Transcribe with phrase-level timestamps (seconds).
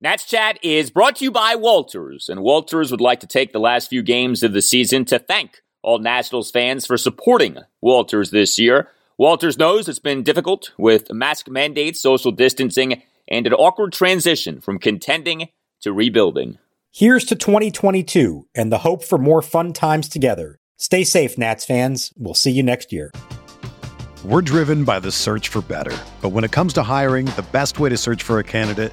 [0.00, 3.58] Nats Chat is brought to you by Walters, and Walters would like to take the
[3.58, 8.60] last few games of the season to thank all Nationals fans for supporting Walters this
[8.60, 8.90] year.
[9.18, 14.78] Walters knows it's been difficult with mask mandates, social distancing, and an awkward transition from
[14.78, 15.48] contending
[15.80, 16.58] to rebuilding.
[16.92, 20.60] Here's to 2022 and the hope for more fun times together.
[20.76, 22.12] Stay safe, Nats fans.
[22.16, 23.10] We'll see you next year.
[24.24, 25.96] We're driven by the search for better.
[26.22, 28.92] But when it comes to hiring, the best way to search for a candidate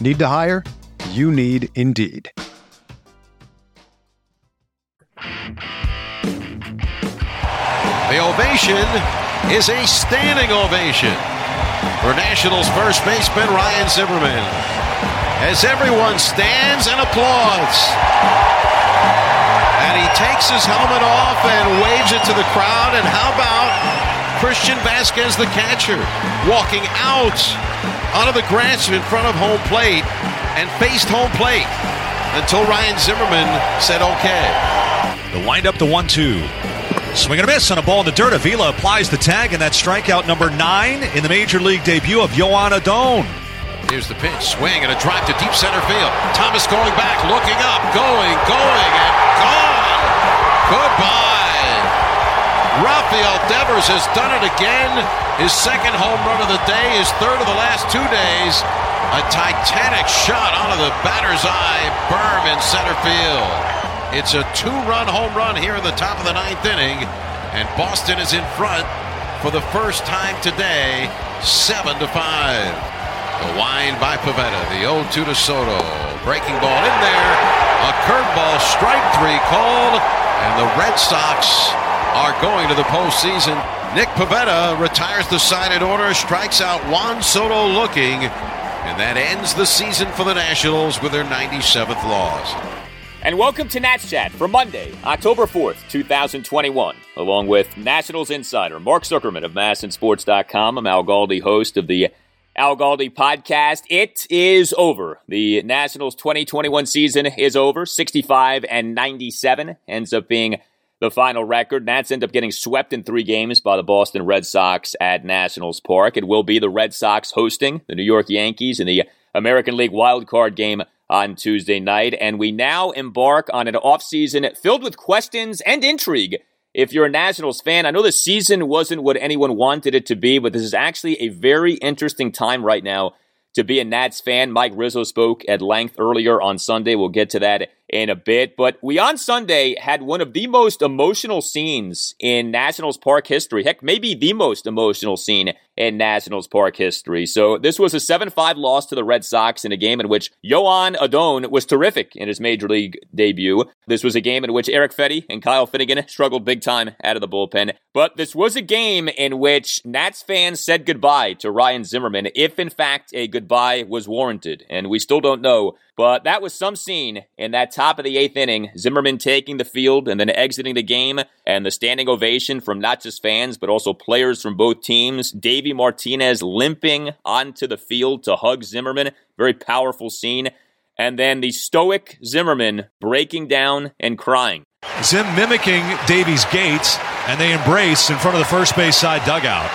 [0.00, 0.64] Need to hire?
[1.10, 2.30] You need Indeed.
[8.10, 8.86] The ovation
[9.50, 11.14] is a standing ovation
[12.02, 14.44] for Nationals first baseman Ryan Zimmerman
[15.46, 17.78] as everyone stands and applauds.
[19.84, 22.94] And he takes his helmet off and waves it to the crowd.
[22.98, 23.70] And how about
[24.40, 25.98] Christian Vazquez, the catcher,
[26.50, 27.38] walking out
[28.14, 30.04] onto the grass in front of home plate
[30.58, 31.66] and faced home plate
[32.38, 33.48] until Ryan Zimmerman
[33.80, 34.46] said okay.
[35.32, 36.42] The windup, the one-two.
[37.14, 38.32] Swing and a miss on a ball in the dirt.
[38.32, 42.32] Avila applies the tag, and that's strikeout number nine in the major league debut of
[42.32, 43.24] Joan Adon.
[43.88, 46.10] Here's the pitch, swing and a drive to deep center field.
[46.34, 49.94] Thomas going back, looking up, going, going, and gone.
[50.70, 51.33] Goodbye.
[52.82, 54.90] Rafael Devers has done it again.
[55.38, 58.54] His second home run of the day, his third of the last two days.
[59.14, 63.46] A titanic shot out of the batter's eye, berm in center field.
[64.10, 67.06] It's a two-run home run here in the top of the ninth inning,
[67.54, 68.82] and Boston is in front
[69.38, 71.06] for the first time today,
[71.46, 72.74] seven to five.
[73.38, 75.78] The wind by Pivetta, the 0-2 to Soto,
[76.26, 77.34] breaking ball in there,
[77.86, 80.02] a curveball, strike three called,
[80.42, 81.70] and the Red Sox
[82.14, 83.56] are going to the postseason.
[83.96, 89.52] Nick Pivetta retires the side in order, strikes out Juan Soto looking, and that ends
[89.52, 92.54] the season for the Nationals with their 97th loss.
[93.22, 96.94] And welcome to Nats Chat for Monday, October 4th, 2021.
[97.16, 102.10] Along with Nationals insider Mark Zuckerman of MASNsports.com, I'm Al Galdi, host of the
[102.54, 103.82] Al Galdi podcast.
[103.90, 105.18] It is over.
[105.26, 107.84] The Nationals 2021 season is over.
[107.84, 110.60] 65 and 97 ends up being
[111.04, 111.84] the final record.
[111.84, 115.78] Nats end up getting swept in three games by the Boston Red Sox at Nationals
[115.78, 116.16] Park.
[116.16, 119.04] It will be the Red Sox hosting the New York Yankees in the
[119.34, 122.16] American League wild card game on Tuesday night.
[122.18, 126.38] And we now embark on an offseason filled with questions and intrigue.
[126.72, 130.16] If you're a Nationals fan, I know the season wasn't what anyone wanted it to
[130.16, 133.12] be, but this is actually a very interesting time right now
[133.54, 134.52] to be a Nats fan.
[134.52, 136.94] Mike Rizzo spoke at length earlier on Sunday.
[136.94, 138.56] We'll get to that in a bit.
[138.56, 143.64] But we on Sunday had one of the most emotional scenes in Nationals Park history.
[143.64, 147.26] Heck, maybe the most emotional scene in Nationals Park history.
[147.26, 150.30] So this was a 7-5 loss to the Red Sox in a game in which
[150.44, 153.64] Joan Adon was terrific in his major league debut.
[153.86, 157.16] This was a game in which Erick Fedde and Kyle Finnegan struggled big time out
[157.16, 157.74] of the bullpen.
[157.92, 162.58] But this was a game in which Nats fans said goodbye to Ryan Zimmerman, if
[162.58, 164.64] in fact a goodbye was warranted.
[164.68, 168.16] And we still don't know but that was some scene in that top of the
[168.16, 168.70] eighth inning.
[168.76, 173.00] Zimmerman taking the field and then exiting the game, and the standing ovation from not
[173.02, 175.30] just fans, but also players from both teams.
[175.30, 179.10] Davey Martinez limping onto the field to hug Zimmerman.
[179.36, 180.50] Very powerful scene.
[180.98, 184.62] And then the stoic Zimmerman breaking down and crying.
[185.02, 189.70] Zim mimicking Davey's gaits, and they embrace in front of the first base side dugout.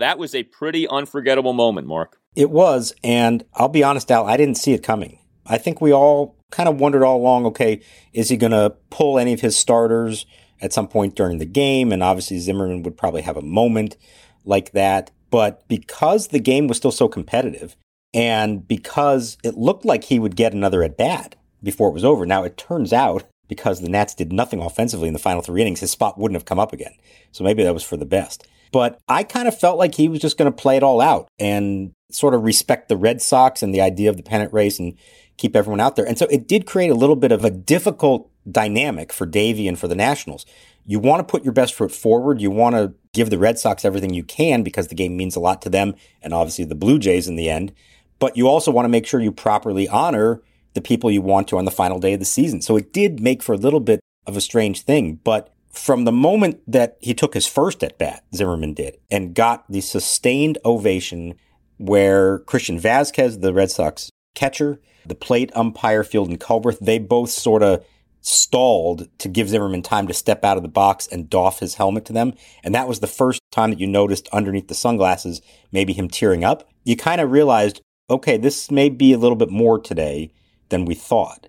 [0.00, 2.18] That was a pretty unforgettable moment, Mark.
[2.34, 5.18] It was, and I'll be honest, Al, I didn't see it coming.
[5.46, 7.80] I think we all kind of wondered all along, okay,
[8.12, 10.26] is he going to pull any of his starters
[10.60, 11.92] at some point during the game?
[11.92, 13.96] And obviously Zimmerman would probably have a moment
[14.44, 15.10] like that.
[15.30, 17.76] But because the game was still so competitive,
[18.14, 22.24] And because it looked like he would get another at bat before it was over.
[22.24, 25.80] Now it turns out because the Nats did nothing offensively in the final three innings,
[25.80, 26.94] his spot wouldn't have come up again.
[27.32, 28.46] So maybe that was for the best.
[28.72, 31.28] But I kind of felt like he was just going to play it all out
[31.38, 34.96] and sort of respect the Red Sox and the idea of the pennant race and
[35.36, 36.06] keep everyone out there.
[36.06, 39.78] And so it did create a little bit of a difficult dynamic for Davey and
[39.78, 40.46] for the Nationals.
[40.86, 42.40] You want to put your best foot forward.
[42.40, 45.40] You want to give the Red Sox everything you can because the game means a
[45.40, 47.72] lot to them and obviously the Blue Jays in the end.
[48.18, 50.42] But you also want to make sure you properly honor
[50.74, 52.60] the people you want to on the final day of the season.
[52.60, 55.20] So it did make for a little bit of a strange thing.
[55.24, 59.64] But from the moment that he took his first at bat, Zimmerman did, and got
[59.70, 61.34] the sustained ovation
[61.78, 67.62] where Christian Vazquez, the Red Sox catcher, the plate umpire, Fieldin Culbreth, they both sort
[67.62, 67.84] of
[68.20, 72.06] stalled to give Zimmerman time to step out of the box and doff his helmet
[72.06, 72.32] to them.
[72.62, 75.42] And that was the first time that you noticed underneath the sunglasses,
[75.72, 76.68] maybe him tearing up.
[76.84, 80.32] You kind of realized, okay, this may be a little bit more today
[80.70, 81.48] than we thought,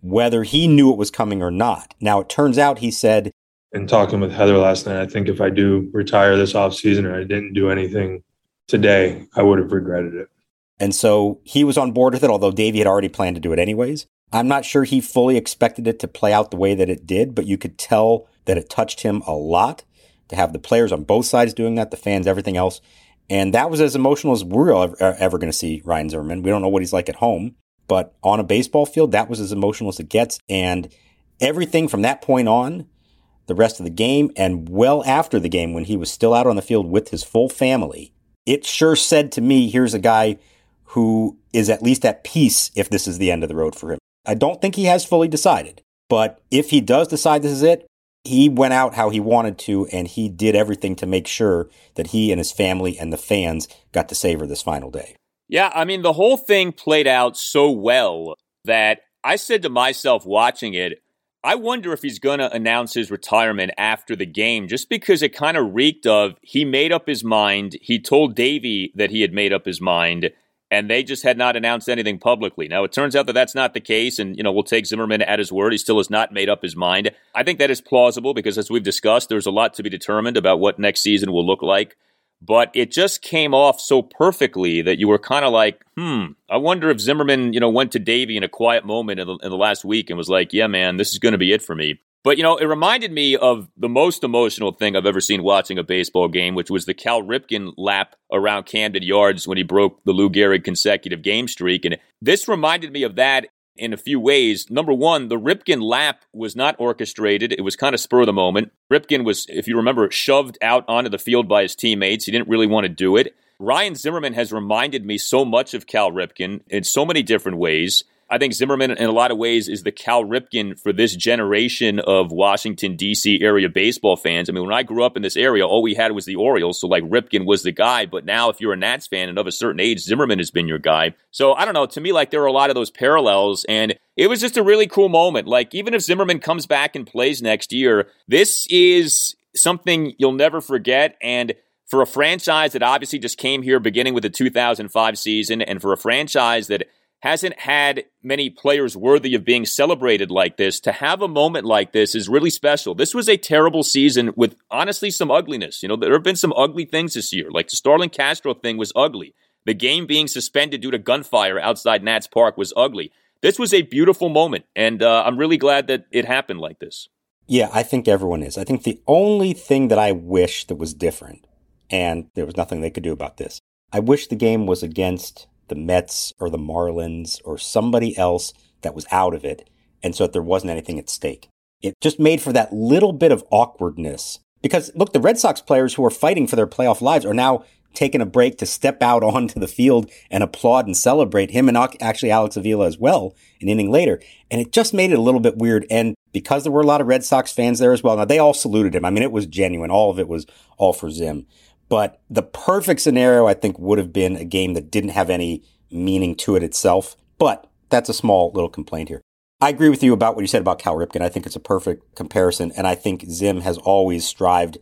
[0.00, 1.94] whether he knew it was coming or not.
[2.00, 3.30] Now, it turns out he said,
[3.72, 7.14] in talking with Heather last night, I think if I do retire this offseason or
[7.14, 8.22] I didn't do anything
[8.68, 10.28] today, I would have regretted it.
[10.78, 13.52] And so he was on board with it, although Davey had already planned to do
[13.52, 14.06] it anyways.
[14.32, 17.34] I'm not sure he fully expected it to play out the way that it did,
[17.34, 19.84] but you could tell that it touched him a lot
[20.28, 22.80] to have the players on both sides doing that, the fans, everything else.
[23.30, 26.42] And that was as emotional as we're ever, uh, ever going to see Ryan Zimmerman.
[26.42, 27.54] We don't know what he's like at home,
[27.88, 30.38] but on a baseball field, that was as emotional as it gets.
[30.48, 30.92] And
[31.40, 32.86] everything from that point on,
[33.46, 36.48] the rest of the game, and well after the game, when he was still out
[36.48, 38.12] on the field with his full family,
[38.44, 40.38] it sure said to me, here's a guy
[40.88, 43.92] who is at least at peace if this is the end of the road for
[43.92, 43.98] him.
[44.24, 47.86] I don't think he has fully decided, but if he does decide this is it,
[48.24, 52.08] he went out how he wanted to and he did everything to make sure that
[52.08, 55.14] he and his family and the fans got to savor this final day.
[55.48, 58.34] Yeah, I mean, the whole thing played out so well
[58.64, 61.00] that I said to myself watching it,
[61.44, 65.28] I wonder if he's going to announce his retirement after the game, just because it
[65.28, 67.76] kind of reeked of he made up his mind.
[67.80, 70.32] He told Davey that he had made up his mind,
[70.70, 72.68] and they just had not announced anything publicly.
[72.68, 75.22] Now, it turns out that that's not the case, and, you know, we'll take Zimmerman
[75.22, 75.72] at his word.
[75.72, 77.10] He still has not made up his mind.
[77.34, 80.36] I think that is plausible because, as we've discussed, there's a lot to be determined
[80.36, 81.96] about what next season will look like
[82.42, 86.58] but it just came off so perfectly that you were kind of like, hmm, I
[86.58, 89.50] wonder if Zimmerman, you know, went to Davey in a quiet moment in the, in
[89.50, 91.74] the last week and was like, yeah, man, this is going to be it for
[91.74, 92.00] me.
[92.26, 95.78] But, you know, it reminded me of the most emotional thing I've ever seen watching
[95.78, 100.02] a baseball game, which was the Cal Ripken lap around Camden Yards when he broke
[100.02, 101.84] the Lou Gehrig consecutive game streak.
[101.84, 103.46] And this reminded me of that
[103.76, 104.68] in a few ways.
[104.68, 107.52] Number one, the Ripken lap was not orchestrated.
[107.52, 108.72] It was kind of spur of the moment.
[108.92, 112.24] Ripken was, if you remember, shoved out onto the field by his teammates.
[112.24, 113.36] He didn't really want to do it.
[113.60, 118.02] Ryan Zimmerman has reminded me so much of Cal Ripken in so many different ways.
[118.28, 122.00] I think Zimmerman, in a lot of ways, is the Cal Ripken for this generation
[122.00, 123.40] of Washington, D.C.
[123.40, 124.48] area baseball fans.
[124.48, 126.80] I mean, when I grew up in this area, all we had was the Orioles.
[126.80, 128.06] So, like, Ripken was the guy.
[128.06, 130.66] But now, if you're a Nats fan and of a certain age, Zimmerman has been
[130.66, 131.14] your guy.
[131.30, 131.86] So, I don't know.
[131.86, 133.64] To me, like, there are a lot of those parallels.
[133.68, 135.46] And it was just a really cool moment.
[135.46, 140.60] Like, even if Zimmerman comes back and plays next year, this is something you'll never
[140.60, 141.16] forget.
[141.22, 141.54] And
[141.86, 145.92] for a franchise that obviously just came here beginning with the 2005 season, and for
[145.92, 146.88] a franchise that
[147.20, 150.80] hasn't had many players worthy of being celebrated like this.
[150.80, 152.94] To have a moment like this is really special.
[152.94, 155.82] This was a terrible season with honestly some ugliness.
[155.82, 157.50] You know, there have been some ugly things this year.
[157.50, 159.34] Like the Starlin Castro thing was ugly.
[159.64, 163.10] The game being suspended due to gunfire outside Nats Park was ugly.
[163.42, 167.08] This was a beautiful moment, and uh, I'm really glad that it happened like this.
[167.46, 168.56] Yeah, I think everyone is.
[168.56, 171.46] I think the only thing that I wish that was different,
[171.90, 173.60] and there was nothing they could do about this,
[173.92, 178.94] I wish the game was against the Mets or the Marlins or somebody else that
[178.94, 179.68] was out of it.
[180.02, 181.48] And so that there wasn't anything at stake.
[181.82, 184.40] It just made for that little bit of awkwardness.
[184.62, 187.64] Because look, the Red Sox players who are fighting for their playoff lives are now
[187.94, 191.76] taking a break to step out onto the field and applaud and celebrate him and
[192.00, 194.20] actually Alex Avila as well an inning later.
[194.50, 195.86] And it just made it a little bit weird.
[195.90, 198.38] And because there were a lot of Red Sox fans there as well, now they
[198.38, 199.04] all saluted him.
[199.04, 199.90] I mean, it was genuine.
[199.90, 200.46] All of it was
[200.76, 201.46] all for Zim.
[201.88, 205.62] But the perfect scenario, I think, would have been a game that didn't have any
[205.90, 207.16] meaning to it itself.
[207.38, 209.22] But that's a small little complaint here.
[209.60, 211.22] I agree with you about what you said about Cal Ripken.
[211.22, 212.72] I think it's a perfect comparison.
[212.76, 214.78] And I think Zim has always strived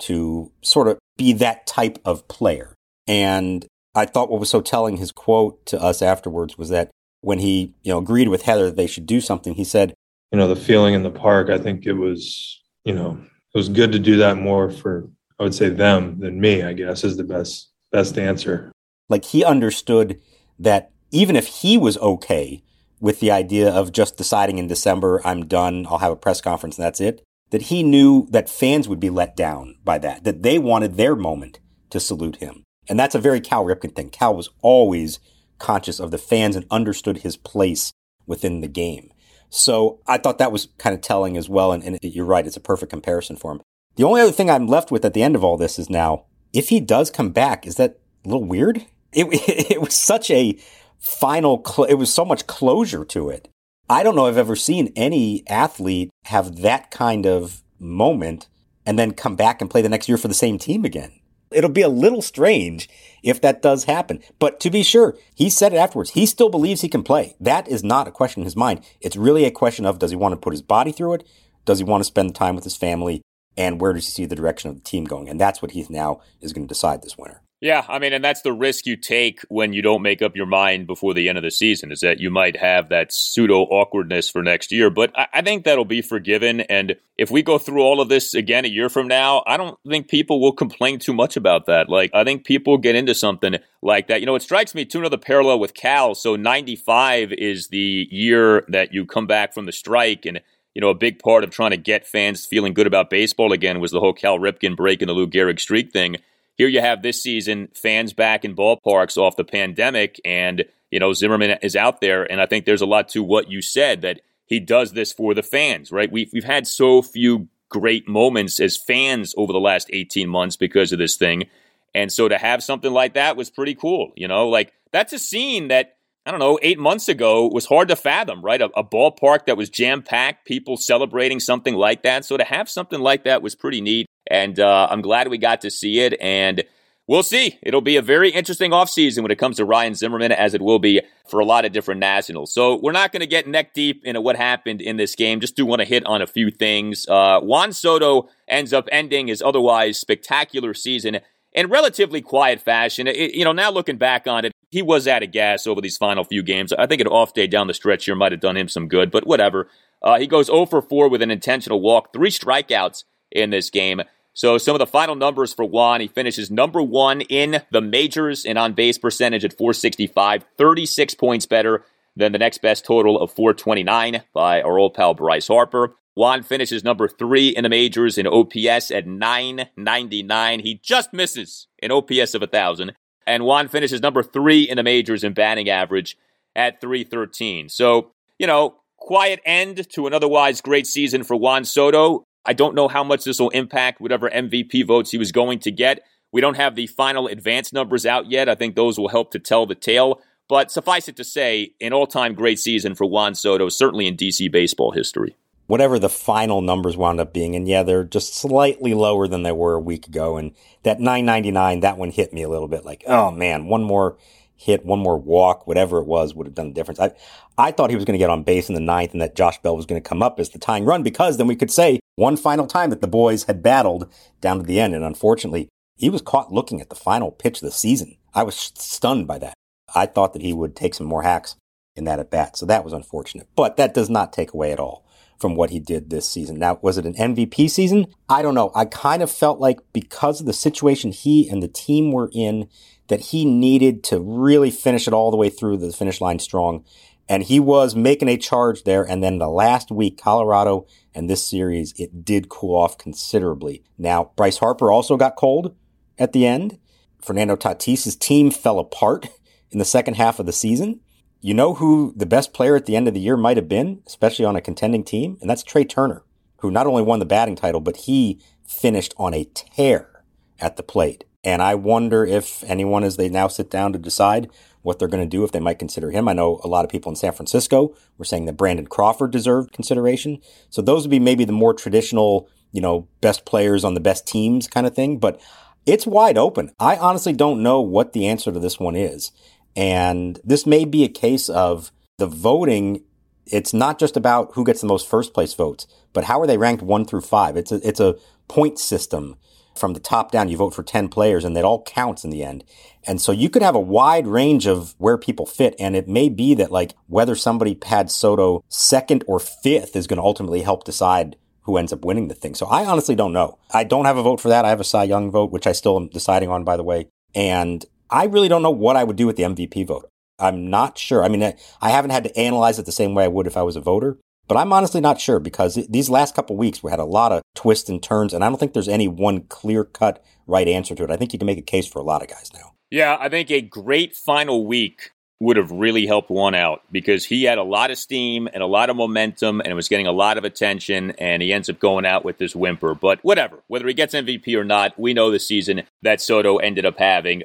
[0.00, 2.74] to sort of be that type of player.
[3.06, 7.38] And I thought what was so telling his quote to us afterwards was that when
[7.38, 9.94] he, you know, agreed with Heather that they should do something, he said,
[10.30, 13.18] you know, the feeling in the park, I think it was, you know,
[13.54, 16.72] it was good to do that more for I would say them than me, I
[16.72, 18.72] guess, is the best best answer.
[19.08, 20.20] Like he understood
[20.58, 22.62] that even if he was okay
[23.00, 26.76] with the idea of just deciding in December, I'm done, I'll have a press conference
[26.76, 30.42] and that's it, that he knew that fans would be let down by that, that
[30.42, 32.64] they wanted their moment to salute him.
[32.88, 34.10] And that's a very Cal Ripken thing.
[34.10, 35.20] Cal was always
[35.58, 37.92] conscious of the fans and understood his place
[38.26, 39.10] within the game.
[39.50, 41.72] So I thought that was kind of telling as well.
[41.72, 43.62] And, and, you're right, it's a perfect comparison for him.
[43.98, 46.26] The only other thing I'm left with at the end of all this is now,
[46.52, 48.86] if he does come back, is that a little weird?
[49.12, 49.26] It,
[49.72, 50.56] it was such a
[51.00, 53.48] final, cl- it was so much closure to it.
[53.90, 58.46] I don't know I've ever seen any athlete have that kind of moment
[58.86, 61.10] and then come back and play the next year for the same team again.
[61.50, 62.88] It'll be a little strange
[63.24, 64.20] if that does happen.
[64.38, 66.10] But to be sure, he said it afterwards.
[66.10, 67.34] He still believes he can play.
[67.40, 68.84] That is not a question in his mind.
[69.00, 71.28] It's really a question of does he want to put his body through it?
[71.64, 73.22] Does he want to spend time with his family?
[73.58, 75.28] And where does he see the direction of the team going?
[75.28, 77.42] And that's what he now is going to decide this winter.
[77.60, 80.46] Yeah, I mean, and that's the risk you take when you don't make up your
[80.46, 84.30] mind before the end of the season is that you might have that pseudo awkwardness
[84.30, 84.90] for next year.
[84.90, 86.60] But I, I, think that'll be forgiven.
[86.60, 89.76] And if we go through all of this again a year from now, I don't
[89.88, 91.88] think people will complain too much about that.
[91.88, 94.20] Like, I think people get into something like that.
[94.20, 96.14] You know, it strikes me to another parallel with Cal.
[96.14, 100.40] So 95 is the year that you come back from the strike and
[100.78, 103.80] you know, a big part of trying to get fans feeling good about baseball again
[103.80, 106.18] was the whole Cal Ripken breaking the Lou Gehrig streak thing.
[106.56, 111.12] Here you have this season fans back in ballparks off the pandemic, and you know
[111.12, 114.20] Zimmerman is out there, and I think there's a lot to what you said that
[114.46, 116.12] he does this for the fans, right?
[116.12, 120.92] We've we've had so few great moments as fans over the last 18 months because
[120.92, 121.48] of this thing,
[121.92, 124.12] and so to have something like that was pretty cool.
[124.14, 125.96] You know, like that's a scene that
[126.28, 128.60] I don't know, eight months ago was hard to fathom, right?
[128.60, 132.26] A, a ballpark that was jam packed, people celebrating something like that.
[132.26, 134.06] So to have something like that was pretty neat.
[134.30, 136.20] And uh, I'm glad we got to see it.
[136.20, 136.64] And
[137.06, 137.58] we'll see.
[137.62, 140.78] It'll be a very interesting offseason when it comes to Ryan Zimmerman, as it will
[140.78, 142.52] be for a lot of different nationals.
[142.52, 145.40] So we're not going to get neck deep into what happened in this game.
[145.40, 147.08] Just do want to hit on a few things.
[147.08, 151.20] Uh, Juan Soto ends up ending his otherwise spectacular season
[151.54, 153.06] in relatively quiet fashion.
[153.06, 155.96] It, you know, now looking back on it, he was out of gas over these
[155.96, 156.72] final few games.
[156.72, 159.10] I think an off day down the stretch here might have done him some good,
[159.10, 159.68] but whatever.
[160.02, 164.02] Uh, he goes 0 for 4 with an intentional walk, three strikeouts in this game.
[164.34, 168.44] So some of the final numbers for Juan, he finishes number one in the majors
[168.44, 171.84] and on base percentage at 465, 36 points better
[172.14, 175.96] than the next best total of 429 by our old pal Bryce Harper.
[176.14, 180.60] Juan finishes number three in the majors in OPS at 999.
[180.60, 182.92] He just misses an OPS of 1,000.
[183.28, 186.16] And Juan finishes number three in the majors in batting average
[186.56, 187.68] at 313.
[187.68, 192.24] So, you know, quiet end to an otherwise great season for Juan Soto.
[192.46, 195.70] I don't know how much this will impact whatever MVP votes he was going to
[195.70, 196.00] get.
[196.32, 198.48] We don't have the final advance numbers out yet.
[198.48, 200.22] I think those will help to tell the tale.
[200.48, 204.16] But suffice it to say, an all time great season for Juan Soto, certainly in
[204.16, 205.36] DC baseball history.
[205.68, 209.52] Whatever the final numbers wound up being, and yeah, they're just slightly lower than they
[209.52, 210.36] were a week ago.
[210.36, 214.16] And that 999, that one hit me a little bit like, oh man, one more
[214.58, 216.98] hit, one more walk, whatever it was, would have done the difference.
[216.98, 217.12] I,
[217.56, 219.58] I thought he was going to get on base in the ninth and that Josh
[219.62, 222.00] Bell was going to come up as the tying run because then we could say
[222.16, 224.94] one final time that the boys had battled down to the end.
[224.94, 228.16] And unfortunately, he was caught looking at the final pitch of the season.
[228.34, 229.54] I was stunned by that.
[229.94, 231.56] I thought that he would take some more hacks
[231.94, 232.56] in that at bat.
[232.56, 235.04] So that was unfortunate, but that does not take away at all
[235.38, 236.58] from what he did this season.
[236.58, 238.06] Now, was it an MVP season?
[238.28, 238.72] I don't know.
[238.74, 242.68] I kind of felt like because of the situation he and the team were in,
[243.08, 246.84] that he needed to really finish it all the way through the finish line strong.
[247.28, 249.02] And he was making a charge there.
[249.02, 253.82] And then the last week, Colorado and this series, it did cool off considerably.
[253.98, 255.74] Now, Bryce Harper also got cold
[256.18, 256.78] at the end.
[257.20, 259.28] Fernando Tatis's team fell apart
[259.70, 261.00] in the second half of the season.
[261.40, 264.02] You know who the best player at the end of the year might have been,
[264.08, 265.38] especially on a contending team?
[265.40, 266.24] And that's Trea Turner,
[266.58, 270.24] who not only won the batting title, but he finished on a tear
[270.58, 271.24] at the plate.
[271.44, 274.50] And I wonder if anyone, as they now sit down to decide
[274.82, 276.28] what they're going to do, if they might consider him.
[276.28, 279.72] I know a lot of people in San Francisco were saying that Brandon Crawford deserved
[279.72, 280.40] consideration.
[280.70, 284.26] So those would be maybe the more traditional, you know, best players on the best
[284.26, 285.18] teams kind of thing.
[285.18, 285.40] But
[285.86, 286.72] it's wide open.
[286.80, 289.30] I honestly don't know what the answer to this one is.
[289.78, 293.04] And this may be a case of the voting.
[293.46, 296.58] It's not just about who gets the most first place votes, but how are they
[296.58, 297.56] ranked one through five?
[297.56, 298.16] It's a, it's a
[298.48, 299.36] point system
[299.76, 302.42] from the top down, you vote for 10 players and that all counts in the
[302.42, 302.64] end.
[303.06, 305.76] And so you could have a wide range of where people fit.
[305.78, 310.16] And it may be that like whether somebody had Soto second or fifth is going
[310.16, 312.56] to ultimately help decide who ends up winning the thing.
[312.56, 313.58] So I honestly don't know.
[313.72, 314.64] I don't have a vote for that.
[314.64, 317.06] I have a Cy Young vote, which I still am deciding on, by the way.
[317.32, 320.08] And I really don't know what I would do with the MVP vote.
[320.38, 321.24] I'm not sure.
[321.24, 321.42] I mean,
[321.80, 323.80] I haven't had to analyze it the same way I would if I was a
[323.80, 327.32] voter, but I'm honestly not sure because these last couple weeks we had a lot
[327.32, 330.94] of twists and turns, and I don't think there's any one clear cut right answer
[330.94, 331.10] to it.
[331.10, 332.72] I think you can make a case for a lot of guys now.
[332.90, 337.44] Yeah, I think a great final week would have really helped Juan out because he
[337.44, 340.36] had a lot of steam and a lot of momentum and was getting a lot
[340.36, 342.94] of attention and he ends up going out with this whimper.
[342.94, 346.84] But whatever, whether he gets MVP or not, we know the season that Soto ended
[346.84, 347.44] up having.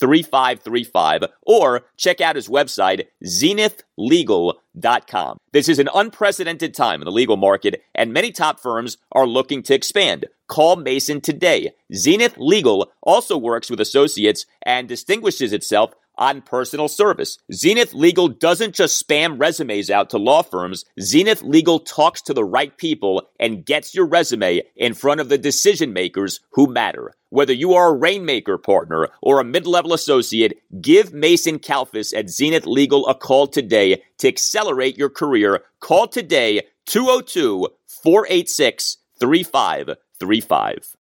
[0.00, 5.38] 3535 or check out his website, zenithlegal.com.
[5.52, 9.62] This is an unprecedented time in the legal market, and many top firms are looking
[9.64, 10.26] to expand.
[10.48, 11.72] Call Mason today.
[11.94, 17.38] Zenith Legal also works with associates and distinguishes itself on personal service.
[17.52, 20.84] Zenith Legal doesn't just spam resumes out to law firms.
[21.00, 25.38] Zenith Legal talks to the right people and gets your resume in front of the
[25.38, 27.12] decision makers who matter.
[27.32, 32.66] Whether you are a Rainmaker partner or a mid-level associate, give Mason Kalfas at Zenith
[32.66, 35.62] Legal a call today to accelerate your career.
[35.78, 40.96] Call today 202 486 3535.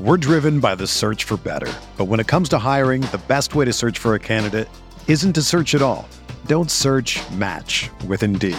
[0.00, 1.72] We're driven by the search for better.
[1.96, 4.68] But when it comes to hiring, the best way to search for a candidate
[5.06, 6.08] isn't to search at all.
[6.46, 8.58] Don't search match with Indeed.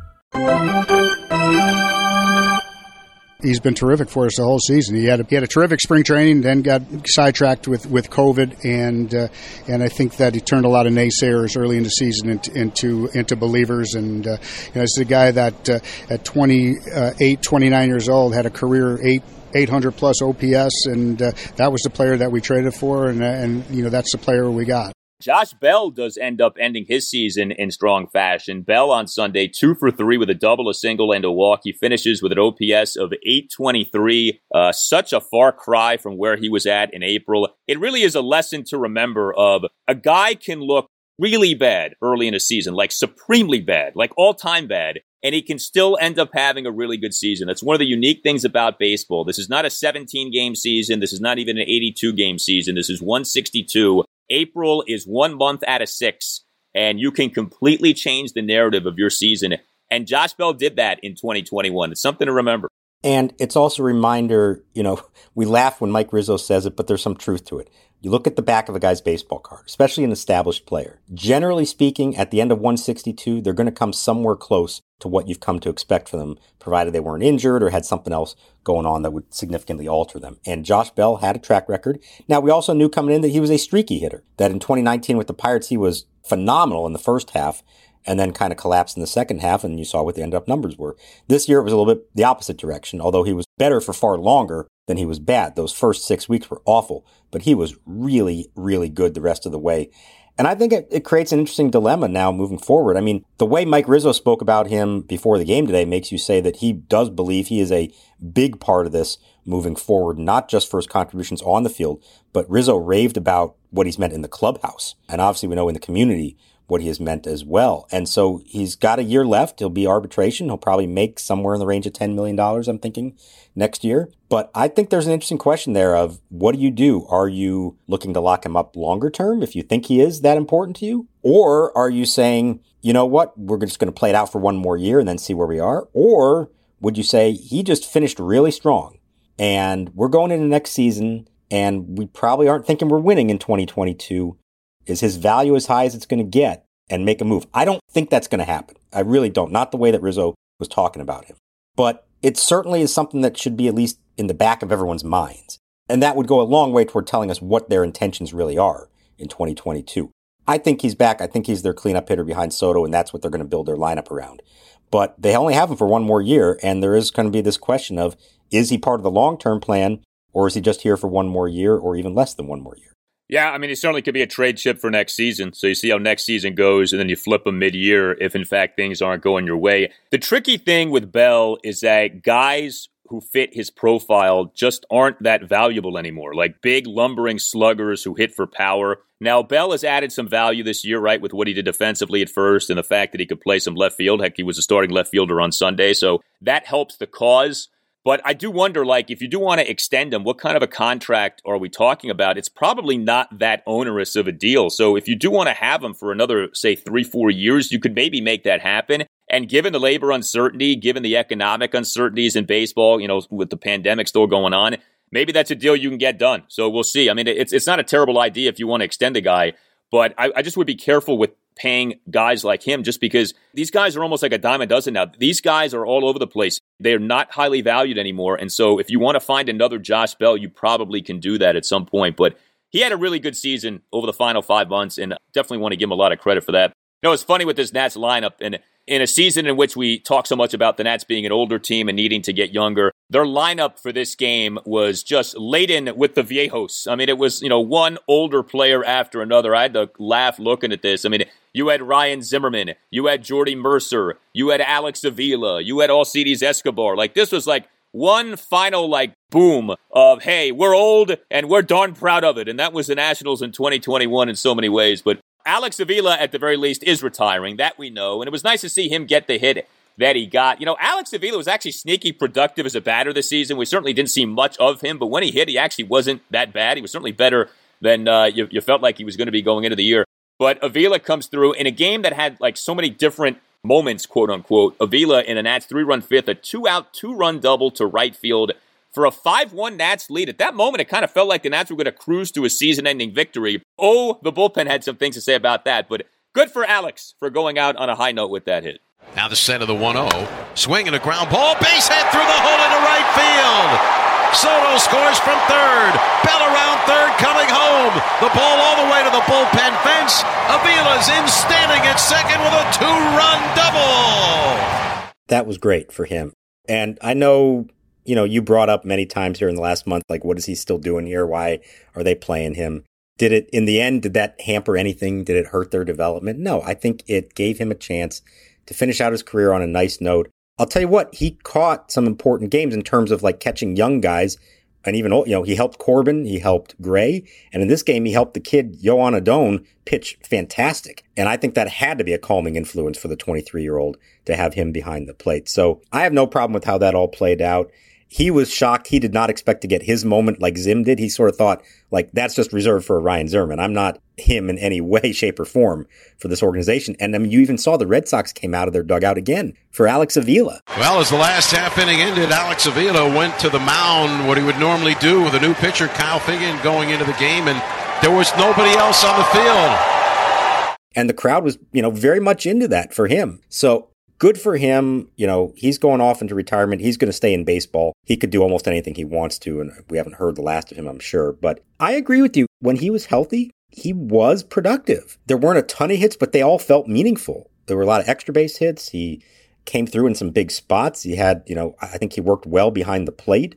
[3.43, 4.95] He's been terrific for us the whole season.
[4.95, 8.63] He had a, he had a terrific spring training, then got sidetracked with, with COVID,
[8.63, 9.27] and uh,
[9.67, 12.53] and I think that he turned a lot of naysayers early in the season into
[12.53, 13.95] into, into believers.
[13.95, 18.45] And uh, you know, it's a guy that uh, at 28, 29 years old had
[18.45, 22.75] a career eight 800 plus OPS, and uh, that was the player that we traded
[22.75, 24.93] for, and, and you know that's the player we got.
[25.21, 28.63] Josh Bell does end up ending his season in strong fashion.
[28.63, 31.61] Bell on Sunday, two for three with a double, a single, and a walk.
[31.63, 34.41] He finishes with an OPS of 823.
[34.53, 37.49] Uh, such a far cry from where he was at in April.
[37.67, 40.87] It really is a lesson to remember of a guy can look
[41.19, 45.41] really bad early in a season, like supremely bad, like all time bad, and he
[45.41, 47.47] can still end up having a really good season.
[47.47, 49.23] That's one of the unique things about baseball.
[49.23, 50.99] This is not a 17 game season.
[50.99, 52.75] This is not even an 82 game season.
[52.75, 54.03] This is 162.
[54.31, 58.97] April is one month out of six, and you can completely change the narrative of
[58.97, 59.55] your season.
[59.89, 61.91] And Josh Bell did that in 2021.
[61.91, 62.69] It's something to remember.
[63.03, 65.01] And it's also a reminder, you know,
[65.35, 67.69] we laugh when Mike Rizzo says it, but there's some truth to it.
[68.03, 70.99] You look at the back of a guy's baseball card, especially an established player.
[71.13, 75.27] Generally speaking, at the end of 162, they're going to come somewhere close to what
[75.27, 78.87] you've come to expect from them, provided they weren't injured or had something else going
[78.87, 80.39] on that would significantly alter them.
[80.47, 81.99] And Josh Bell had a track record.
[82.27, 85.15] Now, we also knew coming in that he was a streaky hitter, that in 2019
[85.15, 87.61] with the Pirates, he was phenomenal in the first half
[88.05, 90.33] and then kind of collapsed in the second half, and you saw what the end
[90.33, 90.95] up numbers were.
[91.27, 93.93] This year it was a little bit the opposite direction, although he was better for
[93.93, 95.55] far longer than he was bad.
[95.55, 99.51] Those first six weeks were awful, but he was really, really good the rest of
[99.51, 99.89] the way.
[100.37, 102.97] And I think it, it, creates an interesting dilemma now moving forward.
[102.97, 106.17] I mean, the way Mike Rizzo spoke about him before the game today makes you
[106.17, 107.93] say that he does believe he is a
[108.33, 112.49] big part of this moving forward, not just for his contributions on the field, but
[112.49, 114.95] Rizzo raved about what he's meant in the clubhouse.
[115.09, 116.37] And obviously, we know in the community
[116.71, 117.85] what he has meant as well.
[117.91, 119.59] And so he's got a year left.
[119.59, 120.47] He'll be arbitration.
[120.47, 123.17] He'll probably make somewhere in the range of $10 million, I'm thinking,
[123.53, 124.09] next year.
[124.29, 127.05] But I think there's an interesting question there of what do you do?
[127.07, 130.37] Are you looking to lock him up longer term if you think he is that
[130.37, 131.09] important to you?
[131.21, 134.39] Or are you saying, you know what, we're just going to play it out for
[134.39, 135.89] one more year and then see where we are?
[135.91, 138.97] Or would you say he just finished really strong
[139.37, 144.37] and we're going into next season and we probably aren't thinking we're winning in 2022?
[144.85, 147.45] Is his value as high as it's going to get and make a move?
[147.53, 148.77] I don't think that's going to happen.
[148.93, 149.51] I really don't.
[149.51, 151.37] Not the way that Rizzo was talking about him.
[151.75, 155.03] But it certainly is something that should be at least in the back of everyone's
[155.03, 155.59] minds.
[155.89, 158.89] And that would go a long way toward telling us what their intentions really are
[159.17, 160.11] in 2022.
[160.47, 161.21] I think he's back.
[161.21, 163.67] I think he's their cleanup hitter behind Soto, and that's what they're going to build
[163.67, 164.41] their lineup around.
[164.89, 167.41] But they only have him for one more year, and there is going to be
[167.41, 168.15] this question of
[168.51, 169.99] is he part of the long term plan,
[170.33, 172.75] or is he just here for one more year, or even less than one more
[172.77, 172.93] year?
[173.31, 175.53] Yeah, I mean, it certainly could be a trade chip for next season.
[175.53, 178.35] So you see how next season goes, and then you flip them mid year if,
[178.35, 179.89] in fact, things aren't going your way.
[180.09, 185.45] The tricky thing with Bell is that guys who fit his profile just aren't that
[185.45, 188.99] valuable anymore, like big, lumbering sluggers who hit for power.
[189.21, 192.29] Now, Bell has added some value this year, right, with what he did defensively at
[192.29, 194.21] first and the fact that he could play some left field.
[194.21, 197.69] Heck, he was a starting left fielder on Sunday, so that helps the cause.
[198.03, 200.63] But I do wonder, like, if you do want to extend him, what kind of
[200.63, 202.37] a contract are we talking about?
[202.37, 204.71] It's probably not that onerous of a deal.
[204.71, 207.79] So if you do want to have him for another, say, three, four years, you
[207.79, 209.03] could maybe make that happen.
[209.29, 213.57] And given the labor uncertainty, given the economic uncertainties in baseball, you know, with the
[213.57, 214.77] pandemic still going on,
[215.11, 216.43] maybe that's a deal you can get done.
[216.47, 217.09] So we'll see.
[217.09, 219.53] I mean, it's it's not a terrible idea if you want to extend a guy,
[219.91, 223.71] but I, I just would be careful with paying guys like him just because these
[223.71, 225.05] guys are almost like a dime a dozen now.
[225.05, 226.59] These guys are all over the place.
[226.81, 228.35] They're not highly valued anymore.
[228.35, 231.55] And so if you want to find another Josh Bell, you probably can do that
[231.55, 232.15] at some point.
[232.17, 232.37] But
[232.69, 235.77] he had a really good season over the final five months, and definitely want to
[235.77, 236.73] give him a lot of credit for that.
[237.01, 239.97] You know, it's funny with this Nats lineup, and in a season in which we
[239.97, 242.91] talk so much about the Nats being an older team and needing to get younger,
[243.09, 246.87] their lineup for this game was just laden with the viejos.
[246.87, 249.55] I mean, it was, you know, one older player after another.
[249.55, 251.03] I had to laugh looking at this.
[251.03, 255.79] I mean, you had Ryan Zimmerman, you had Jordy Mercer, you had Alex Avila, you
[255.79, 256.95] had All Alcides Escobar.
[256.95, 261.95] Like, this was like one final, like, boom of, hey, we're old and we're darn
[261.95, 262.47] proud of it.
[262.47, 265.01] And that was the Nationals in 2021 in so many ways.
[265.01, 267.57] But Alex Avila, at the very least, is retiring.
[267.57, 268.21] That we know.
[268.21, 270.59] And it was nice to see him get the hit that he got.
[270.59, 273.57] You know, Alex Avila was actually sneaky productive as a batter this season.
[273.57, 276.53] We certainly didn't see much of him, but when he hit, he actually wasn't that
[276.53, 276.77] bad.
[276.77, 277.49] He was certainly better
[277.81, 280.05] than uh, you, you felt like he was going to be going into the year.
[280.39, 284.29] But Avila comes through in a game that had like so many different moments, quote
[284.29, 284.75] unquote.
[284.79, 288.15] Avila in a Nats three run fifth, a two out, two run double to right
[288.15, 288.53] field
[288.93, 290.29] for a 5 1 Nats lead.
[290.29, 292.45] At that moment, it kind of felt like the Nats were going to cruise to
[292.45, 293.61] a season ending victory.
[293.77, 297.29] Oh, the bullpen had some things to say about that, but good for Alex for
[297.29, 298.81] going out on a high note with that hit.
[299.15, 300.27] Now the set of the 1 0.
[300.55, 301.55] Swing and a ground ball.
[301.55, 304.01] Base hit through the hole into right field.
[304.33, 305.91] Soto scores from third.
[306.23, 307.91] Bell around third, coming home.
[308.23, 310.23] The ball all the way to the bullpen fence.
[310.47, 315.11] Avila's in standing at second with a two run double.
[315.27, 316.31] That was great for him.
[316.67, 317.67] And I know
[318.05, 320.45] you know, you brought up many times here in the last month, like, what is
[320.45, 321.25] he still doing here?
[321.25, 321.59] Why
[321.95, 322.83] are they playing him?
[323.17, 325.23] Did it, in the end, did that hamper anything?
[325.23, 326.39] Did it hurt their development?
[326.39, 328.21] No, I think it gave him a chance
[328.65, 330.29] to finish out his career on a nice note.
[330.57, 334.01] I'll tell you what, he caught some important games in terms of like catching young
[334.01, 334.37] guys
[334.85, 338.13] and even you know he helped Corbin, he helped Gray, and in this game he
[338.13, 341.03] helped the kid Joan Adon pitch fantastic.
[341.15, 343.97] And I think that had to be a calming influence for the 23 year old
[344.25, 345.47] to have him behind the plate.
[345.49, 347.71] So I have no problem with how that all played out
[348.13, 348.87] he was shocked.
[348.87, 350.99] He did not expect to get his moment like Zim did.
[350.99, 353.61] He sort of thought, like, that's just reserved for Ryan Zimmerman.
[353.61, 356.97] I'm not him in any way, shape, or form for this organization.
[356.99, 359.53] And I mean, you even saw the Red Sox came out of their dugout again
[359.71, 360.59] for Alex Avila.
[360.77, 364.43] Well, as the last half inning ended, Alex Avila went to the mound, what he
[364.43, 367.63] would normally do with a new pitcher, Kyle Finnegan, going into the game, and
[368.03, 370.77] there was nobody else on the field.
[370.95, 373.39] And the crowd was, you know, very much into that for him.
[373.47, 373.90] So
[374.21, 375.09] good for him.
[375.15, 376.79] You know, he's going off into retirement.
[376.79, 377.93] He's going to stay in baseball.
[378.05, 380.77] He could do almost anything he wants to, and we haven't heard the last of
[380.77, 381.31] him, I'm sure.
[381.33, 382.45] But I agree with you.
[382.59, 385.17] When he was healthy, he was productive.
[385.25, 387.49] There weren't a ton of hits, but they all felt meaningful.
[387.65, 388.89] There were a lot of extra base hits.
[388.89, 389.23] He
[389.65, 391.01] came through in some big spots.
[391.01, 393.55] He had, you know, I think he worked well behind the plate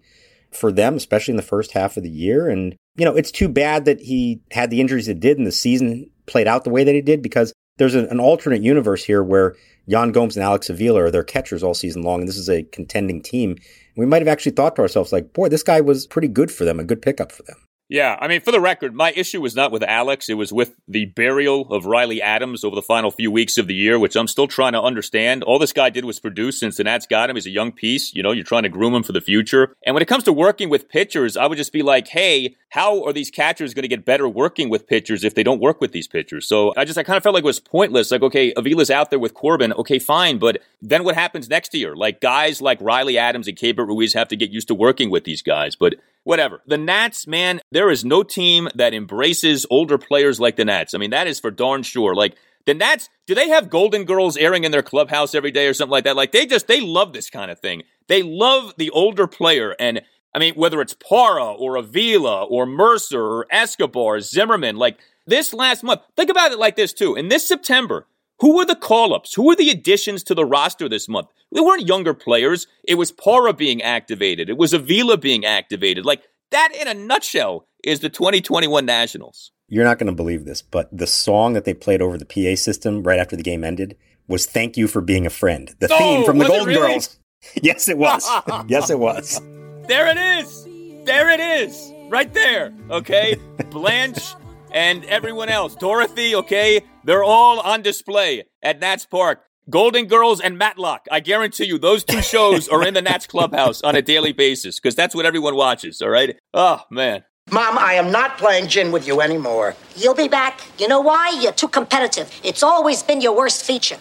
[0.50, 2.48] for them, especially in the first half of the year.
[2.48, 5.53] And, you know, it's too bad that he had the injuries it did and the
[5.53, 9.22] season played out the way that he did because there's an, an alternate universe here
[9.22, 9.56] where
[9.87, 12.62] Yan Gomes and Alex Avila are their catchers all season long, and this is a
[12.64, 13.56] contending team.
[13.96, 16.64] We might have actually thought to ourselves, like, boy, this guy was pretty good for
[16.64, 17.63] them, a good pickup for them.
[17.90, 20.30] Yeah, I mean, for the record, my issue was not with Alex.
[20.30, 23.74] It was with the burial of Riley Adams over the final few weeks of the
[23.74, 25.44] year, which I'm still trying to understand.
[25.44, 27.36] All this guy did was produce since the Nats got him.
[27.36, 28.14] He's a young piece.
[28.14, 29.76] You know, you're trying to groom him for the future.
[29.84, 33.04] And when it comes to working with pitchers, I would just be like, hey, how
[33.04, 35.92] are these catchers going to get better working with pitchers if they don't work with
[35.92, 36.48] these pitchers?
[36.48, 38.10] So I just, I kind of felt like it was pointless.
[38.10, 39.74] Like, okay, Avila's out there with Corbin.
[39.74, 40.38] Okay, fine.
[40.38, 41.94] But then what happens next year?
[41.94, 45.24] Like, guys like Riley Adams and Keibert Ruiz have to get used to working with
[45.24, 45.76] these guys.
[45.76, 46.60] But whatever.
[46.66, 50.94] The Nats, man, there is no team that embraces older players like the Nats.
[50.94, 52.14] I mean, that is for darn sure.
[52.14, 52.34] Like,
[52.66, 55.92] the Nats, do they have Golden Girls airing in their clubhouse every day or something
[55.92, 56.16] like that?
[56.16, 57.82] Like, they just, they love this kind of thing.
[58.08, 59.76] They love the older player.
[59.78, 60.02] And
[60.34, 65.54] I mean, whether it's Parra or Avila or Mercer or Escobar, or Zimmerman, like this
[65.54, 67.14] last month, think about it like this too.
[67.14, 68.06] In this September,
[68.40, 69.34] who were the call ups?
[69.34, 71.28] Who were the additions to the roster this month?
[71.52, 72.66] They weren't younger players.
[72.82, 74.48] It was Parra being activated.
[74.50, 76.04] It was Avila being activated.
[76.04, 79.52] Like that, in a nutshell, is the 2021 Nationals.
[79.68, 82.54] You're not going to believe this, but the song that they played over the PA
[82.56, 83.96] system right after the game ended
[84.28, 86.80] was "Thank You for Being a Friend," the Oh, theme from the Golden really?
[86.94, 87.18] Girls.
[87.62, 88.26] Yes, it was.
[88.68, 89.38] yes, it was.
[89.86, 90.64] There it is.
[91.04, 91.92] There it is.
[92.08, 92.72] Right there.
[92.90, 93.36] Okay.
[93.70, 94.34] Blanche
[94.74, 95.74] and everyone else.
[95.76, 96.82] Dorothy, okay?
[97.04, 99.40] They're all on display at Nats Park.
[99.70, 101.06] Golden Girls and Matlock.
[101.10, 104.78] I guarantee you, those two shows are in the Nats clubhouse on a daily basis
[104.78, 106.37] because that's what everyone watches, all right?
[106.52, 107.24] Oh, man.
[107.50, 109.74] Mom, I am not playing gin with you anymore.
[109.96, 110.60] You'll be back.
[110.78, 111.38] You know why?
[111.40, 112.30] You're too competitive.
[112.42, 113.98] It's always been your worst feature.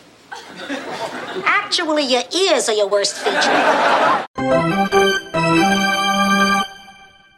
[1.45, 4.23] Actually, your ears are your worst feature.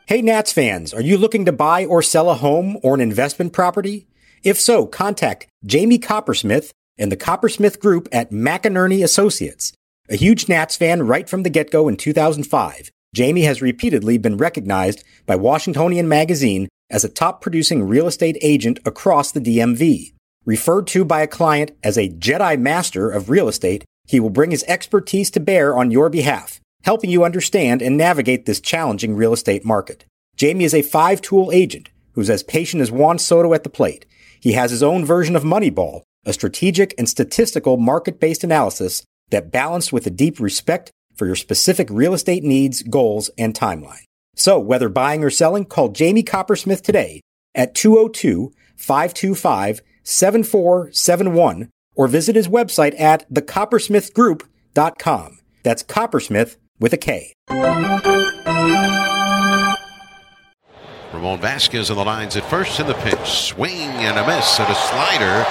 [0.07, 3.53] Hey, Nats fans, are you looking to buy or sell a home or an investment
[3.53, 4.05] property?
[4.43, 9.73] If so, contact Jamie Coppersmith and the Coppersmith Group at McEnearney Associates.
[10.07, 15.03] A huge Nats fan right from the get-go in 2005, Jamie has repeatedly been recognized
[15.25, 20.13] by Washingtonian Magazine as a top producing real estate agent across the DMV.
[20.45, 24.51] Referred to by a client as a Jedi Master of real estate, he will bring
[24.51, 29.33] his expertise to bear on your behalf, helping you understand and navigate this challenging real
[29.33, 30.05] estate market.
[30.37, 34.05] Jamie is a five tool agent who's as patient as Juan Soto at the plate.
[34.39, 39.51] He has his own version of Moneyball, a strategic and statistical market based analysis that
[39.51, 44.03] balanced with a deep respect for your specific real estate needs, goals, and timeline.
[44.35, 47.21] So, whether buying or selling, call Jamie Coppersmith today
[47.55, 55.39] at 202 525 7471 or visit his website at thecoppersmithgroup.com.
[55.63, 57.33] That's Coppersmith with a K.
[61.13, 63.27] Ramon Vasquez on the lines at first in the pitch.
[63.27, 65.45] Swing and a miss at a slider.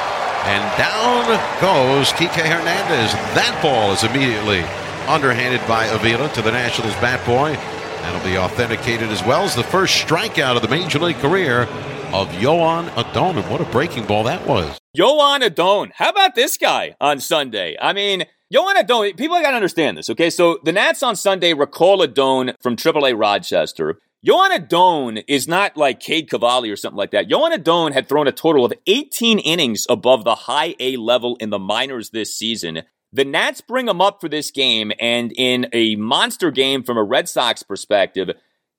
[0.46, 1.26] And down
[1.60, 3.12] goes Kike Hernandez.
[3.34, 4.60] That ball is immediately
[5.08, 7.54] underhanded by Avila to the Nationals bat boy.
[8.02, 11.62] That'll be authenticated as well as the first strikeout of the major league career
[12.12, 13.38] of Joan Adon.
[13.38, 14.78] And what a breaking ball that was.
[14.94, 15.92] Joan Adon.
[15.94, 17.76] How about this guy on Sunday?
[17.80, 20.30] I mean, Joan Adon, people got to understand this, okay?
[20.30, 23.98] So the Nats on Sunday recall Adon from AAA Rochester.
[24.24, 27.28] Joan Adon is not like Cade Cavalli or something like that.
[27.28, 31.50] Joan Adon had thrown a total of 18 innings above the high A level in
[31.50, 32.82] the minors this season.
[33.12, 37.02] The Nats bring him up for this game, and in a monster game from a
[37.02, 38.30] Red Sox perspective,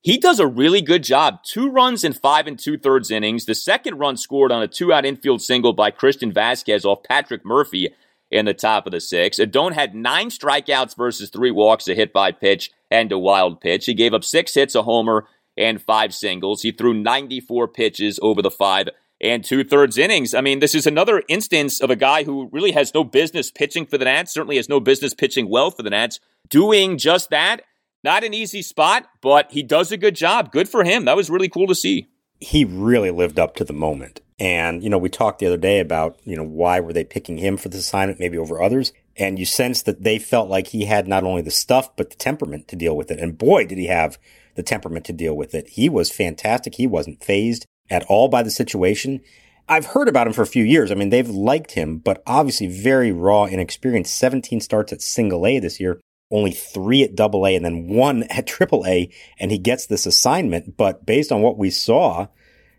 [0.01, 1.43] he does a really good job.
[1.43, 3.43] Two runs in five and two thirds innings.
[3.43, 7.43] The second run scored on a two out infield single by Christian Vazquez off Patrick
[7.43, 7.89] Murphy
[8.31, 9.39] in the top of the six.
[9.39, 13.85] Adon had nine strikeouts versus three walks, a hit by pitch and a wild pitch.
[13.85, 16.61] He gave up six hits, a homer, and five singles.
[16.61, 18.89] He threw 94 pitches over the five
[19.21, 20.33] and two thirds innings.
[20.33, 23.85] I mean, this is another instance of a guy who really has no business pitching
[23.85, 27.61] for the Nats, certainly has no business pitching well for the Nats, doing just that.
[28.03, 30.51] Not an easy spot, but he does a good job.
[30.51, 31.05] Good for him.
[31.05, 32.07] That was really cool to see.
[32.39, 34.21] He really lived up to the moment.
[34.37, 37.37] And, you know, we talked the other day about, you know, why were they picking
[37.37, 38.91] him for this assignment, maybe over others?
[39.15, 42.17] And you sense that they felt like he had not only the stuff, but the
[42.17, 43.19] temperament to deal with it.
[43.19, 44.17] And boy, did he have
[44.55, 45.69] the temperament to deal with it.
[45.69, 46.75] He was fantastic.
[46.75, 49.21] He wasn't phased at all by the situation.
[49.67, 50.91] I've heard about him for a few years.
[50.91, 54.15] I mean, they've liked him, but obviously very raw, and inexperienced.
[54.15, 55.99] 17 starts at single A this year,
[56.31, 59.09] only three at double A, and then one at triple A,
[59.39, 60.77] and he gets this assignment.
[60.77, 62.27] But based on what we saw,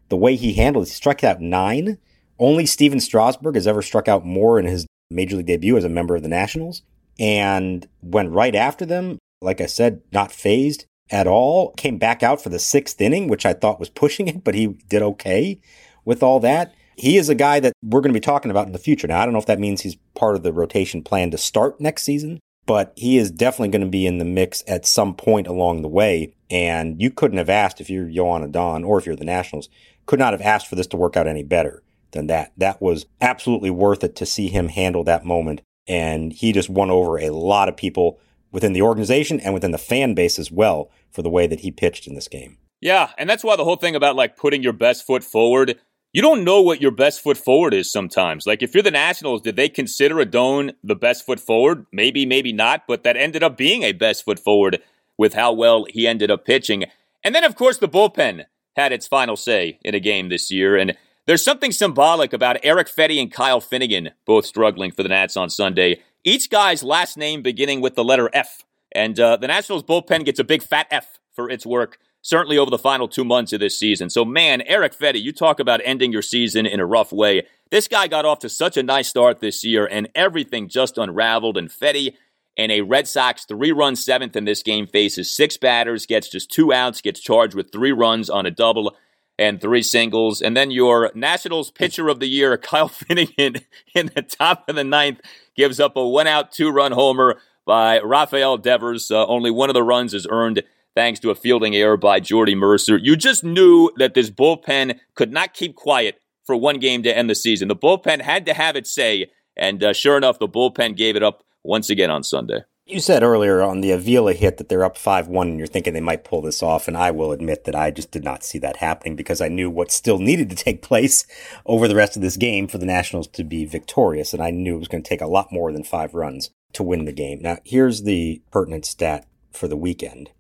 [0.09, 1.99] the way he handled it, he struck out nine.
[2.39, 5.89] Only Stephen Strasburg has ever struck out more in his major league debut as a
[5.89, 6.83] member of the Nationals
[7.19, 9.19] and went right after them.
[9.41, 11.73] Like I said, not phased at all.
[11.75, 14.69] Came back out for the sixth inning, which I thought was pushing it, but he
[14.89, 15.61] did okay
[16.05, 16.75] with all that.
[16.97, 19.07] He is a guy that we're going to be talking about in the future.
[19.07, 21.79] Now, I don't know if that means he's part of the rotation plan to start
[21.79, 25.47] next season, but he is definitely going to be in the mix at some point
[25.47, 26.35] along the way.
[26.51, 29.69] And you couldn't have asked if you're Joan Adon or if you're the Nationals,
[30.05, 32.53] could not have asked for this to work out any better than that.
[32.57, 35.63] That was absolutely worth it to see him handle that moment.
[35.89, 38.19] And he just won over a lot of people
[38.53, 41.71] within the organization and within the fan base as well for the way that he
[41.71, 42.59] pitched in this game.
[42.81, 45.79] Yeah, and that's why the whole thing about like putting your best foot forward
[46.13, 48.47] you don't know what your best foot forward is sometimes.
[48.47, 51.87] Like if you're the Nationals, did they consider Adon the best foot forward?
[51.93, 54.81] Maybe, maybe not, but that ended up being a best foot forward
[55.19, 56.85] with how well he ended up pitching.
[57.23, 58.45] And then, of course, the bullpen
[58.77, 60.77] had its final say in a game this year.
[60.77, 65.37] And there's something symbolic about Erick Fedde and Kyle Finnegan both struggling for the Nats
[65.37, 66.01] on Sunday.
[66.25, 68.65] Each guy's last name beginning with the letter F.
[68.93, 72.73] And uh, the Nationals bullpen gets a big fat F for its work certainly over
[72.73, 74.11] the final two months of this season.
[74.11, 77.47] So, man, Erick Fedde, you talk about ending your season in a rough way.
[77.71, 81.57] This guy got off to such a nice start this year, and everything just unraveled.
[81.57, 82.15] And Fedde,
[82.57, 86.51] in a Red Sox three run seventh in this game, faces six batters, gets just
[86.51, 88.97] two outs, gets charged with three runs on a double
[89.39, 90.43] and three singles.
[90.43, 93.57] And then your Nationals pitcher of the year, Kyle Finnegan,
[93.95, 95.21] in the top of the ninth,
[95.55, 99.13] gives up a one out, two run homer by Rafael Devers.
[99.13, 100.65] Uh, only one of the runs is earned
[100.97, 102.97] thanks to a fielding error by Jordy Mercer.
[102.97, 107.31] You just knew that this bullpen could not keep quiet for one game to end
[107.31, 107.69] the season.
[107.69, 111.23] The bullpen had to have its say, and uh, sure enough, the bullpen gave it
[111.23, 112.61] up once again on Sunday.
[112.89, 115.93] You said earlier on the Avila hit that they're up 5 1 and you're thinking
[115.93, 116.87] they might pull this off.
[116.87, 119.69] And I will admit that I just did not see that happening because I knew
[119.69, 121.27] what still needed to take place
[121.67, 124.33] over the rest of this game for the Nationals to be victorious.
[124.33, 126.85] And I knew it was going to take a lot more than five runs to
[126.85, 127.41] win the game.
[127.43, 130.31] Now, here's the pertinent stat for the weekend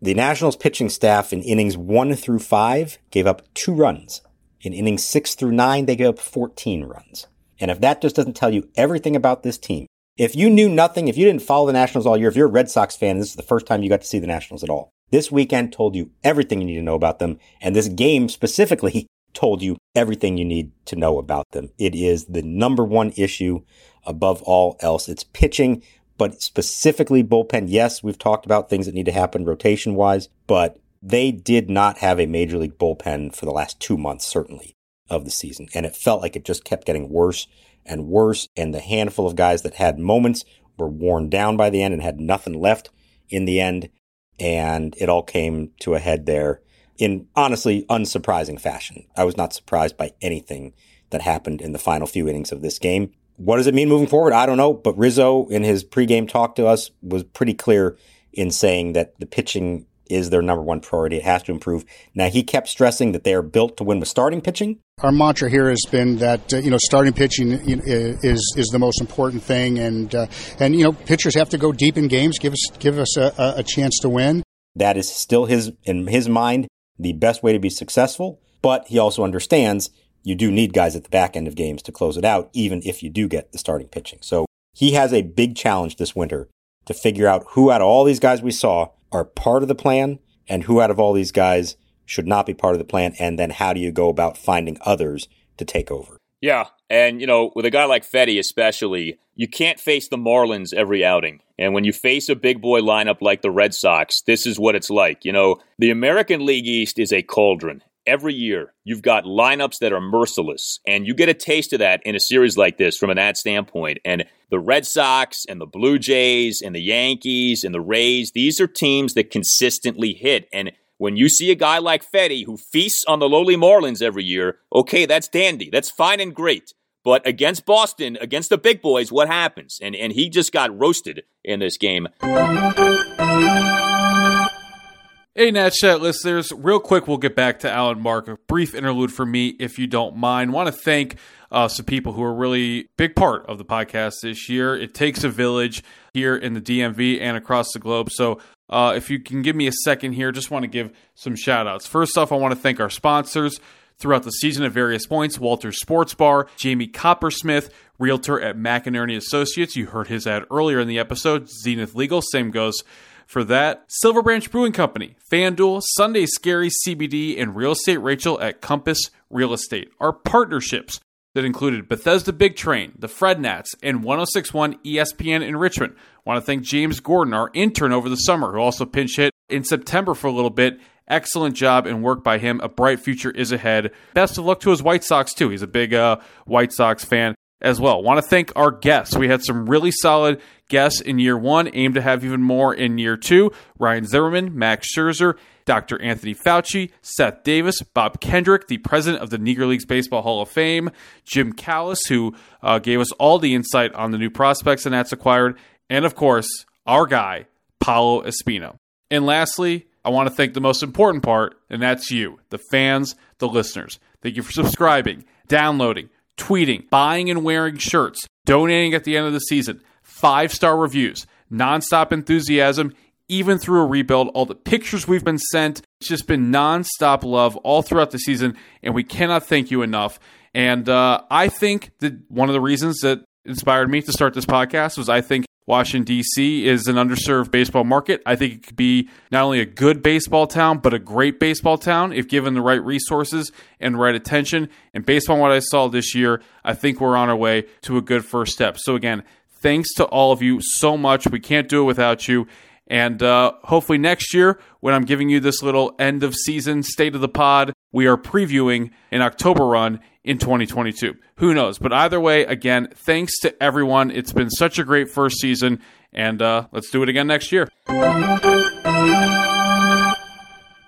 [0.00, 4.20] the Nationals pitching staff in innings one through five gave up two runs.
[4.60, 7.26] In innings six through nine, they gave up 14 runs.
[7.58, 11.08] And if that just doesn't tell you everything about this team, if you knew nothing,
[11.08, 13.30] if you didn't follow the Nationals all year, if you're a Red Sox fan, this
[13.30, 14.90] is the first time you got to see the Nationals at all.
[15.10, 17.38] This weekend told you everything you need to know about them.
[17.60, 21.70] And this game specifically told you everything you need to know about them.
[21.78, 23.62] It is the number one issue
[24.04, 25.08] above all else.
[25.08, 25.82] It's pitching
[26.18, 30.78] but specifically bullpen, yes, we've talked about things that need to happen rotation wise, but
[31.02, 34.74] they did not have a major league bullpen for the last two months, certainly,
[35.08, 35.68] of the season.
[35.74, 37.46] And it felt like it just kept getting worse
[37.84, 38.48] and worse.
[38.56, 40.44] And the handful of guys that had moments
[40.78, 42.90] were worn down by the end and had nothing left
[43.28, 43.88] in the end.
[44.38, 46.60] And it all came to a head there
[46.98, 49.06] in honestly unsurprising fashion.
[49.16, 50.72] I was not surprised by anything
[51.10, 53.12] that happened in the final few innings of this game.
[53.36, 54.32] What does it mean moving forward?
[54.32, 54.72] I don't know.
[54.72, 57.96] But Rizzo, in his pregame talk to us, was pretty clear
[58.32, 61.16] in saying that the pitching is their number one priority.
[61.16, 61.84] It has to improve.
[62.14, 64.78] Now, he kept stressing that they are built to win with starting pitching.
[65.02, 69.00] Our mantra here has been that uh, you know starting pitching is is the most
[69.00, 70.26] important thing, and uh,
[70.58, 73.54] and you know pitchers have to go deep in games, give us give us a,
[73.58, 74.42] a chance to win.
[74.74, 76.68] That is still his in his mind
[76.98, 78.40] the best way to be successful.
[78.62, 79.90] But he also understands
[80.26, 82.82] you do need guys at the back end of games to close it out, even
[82.84, 84.18] if you do get the starting pitching.
[84.22, 86.48] So he has a big challenge this winter
[86.86, 89.74] to figure out who out of all these guys we saw are part of the
[89.76, 93.14] plan and who out of all these guys should not be part of the plan.
[93.20, 96.16] And then how do you go about finding others to take over?
[96.40, 96.66] Yeah.
[96.90, 101.04] And, you know, with a guy like Fedde, especially, you can't face the Marlins every
[101.04, 101.40] outing.
[101.56, 104.74] And when you face a big boy lineup like the Red Sox, this is what
[104.74, 105.24] it's like.
[105.24, 109.92] You know, the American League East is a cauldron every year you've got lineups that
[109.92, 113.10] are merciless and you get a taste of that in a series like this from
[113.10, 113.98] an ad standpoint.
[114.04, 118.60] And the red sox and the blue jays and the yankees and the rays these
[118.60, 120.48] are teams that consistently hit.
[120.52, 124.24] And when you see a guy like Fedde who feasts on the lowly marlins every
[124.24, 125.70] year okay that's dandy.
[125.70, 126.72] That's fine and great.
[127.04, 129.78] But against boston against the big boys what happens?
[129.82, 132.08] And and he just got roasted in this game
[135.38, 138.26] Hey, Nat Chat listeners, real quick, we'll get back to Alan Mark.
[138.26, 140.54] A brief interlude for me, if you don't mind.
[140.54, 141.16] Want to thank
[141.52, 144.74] uh, some people who are really big part of the podcast this year.
[144.74, 145.84] It takes a village
[146.14, 148.08] here in the DMV and across the globe.
[148.12, 151.36] So, uh, if you can give me a second here, just want to give some
[151.36, 151.86] shout outs.
[151.86, 153.60] First off, I want to thank our sponsors.
[153.98, 155.38] throughout the season at various points.
[155.38, 159.74] Walter Sports Bar, Jamie Coppersmith, realtor at McEnearney Associates.
[159.74, 161.48] You heard his ad earlier in the episode.
[161.48, 162.82] Zenith Legal, same goes
[163.26, 163.84] for that.
[163.88, 169.52] Silver Branch Brewing Company, FanDuel, Sunday Scary CBD, and Real Estate Rachel at Compass Real
[169.52, 169.90] Estate.
[170.00, 171.00] are partnerships
[171.34, 175.94] that included Bethesda Big Train, the Fred Nats, and 1061 ESPN in Richmond.
[176.24, 179.62] Want to thank James Gordon, our intern over the summer, who also pinch hit in
[179.62, 180.80] September for a little bit.
[181.08, 182.58] Excellent job and work by him.
[182.62, 183.92] A bright future is ahead.
[184.14, 185.50] Best of luck to his White Sox, too.
[185.50, 186.16] He's a big uh,
[186.46, 188.02] White Sox fan as well.
[188.02, 189.16] Want to thank our guests.
[189.16, 192.98] We had some really solid guests in year one, aim to have even more in
[192.98, 193.52] year two.
[193.78, 196.00] Ryan Zimmerman, Max Scherzer, Dr.
[196.00, 200.48] Anthony Fauci, Seth Davis, Bob Kendrick, the president of the Negro Leagues Baseball Hall of
[200.48, 200.90] Fame,
[201.24, 205.12] Jim Callis, who uh, gave us all the insight on the new prospects and that's
[205.12, 205.58] acquired,
[205.90, 206.48] and of course,
[206.86, 207.46] our guy,
[207.80, 208.78] Paolo Espino.
[209.10, 213.16] And lastly, I want to thank the most important part, and that's you, the fans,
[213.38, 213.98] the listeners.
[214.22, 219.32] Thank you for subscribing, downloading, tweeting, buying and wearing shirts, donating at the end of
[219.32, 222.92] the season, five star reviews, nonstop enthusiasm,
[223.28, 224.28] even through a rebuild.
[224.28, 228.56] All the pictures we've been sent, it's just been nonstop love all throughout the season,
[228.82, 230.18] and we cannot thank you enough.
[230.54, 234.46] And uh, I think that one of the reasons that inspired me to start this
[234.46, 236.66] podcast was I think Washington, D.C.
[236.66, 238.22] is an underserved baseball market.
[238.24, 241.76] I think it could be not only a good baseball town, but a great baseball
[241.76, 243.50] town if given the right resources
[243.80, 244.68] and right attention.
[244.94, 247.96] And based on what I saw this year, I think we're on our way to
[247.96, 248.76] a good first step.
[248.78, 249.24] So, again,
[249.60, 251.26] thanks to all of you so much.
[251.26, 252.46] We can't do it without you.
[252.88, 257.14] And uh, hopefully next year, when I'm giving you this little end of season state
[257.14, 261.14] of the pod, we are previewing an October run in 2022.
[261.36, 261.78] Who knows?
[261.78, 264.10] But either way, again, thanks to everyone.
[264.10, 265.80] It's been such a great first season,
[266.12, 267.68] and uh, let's do it again next year.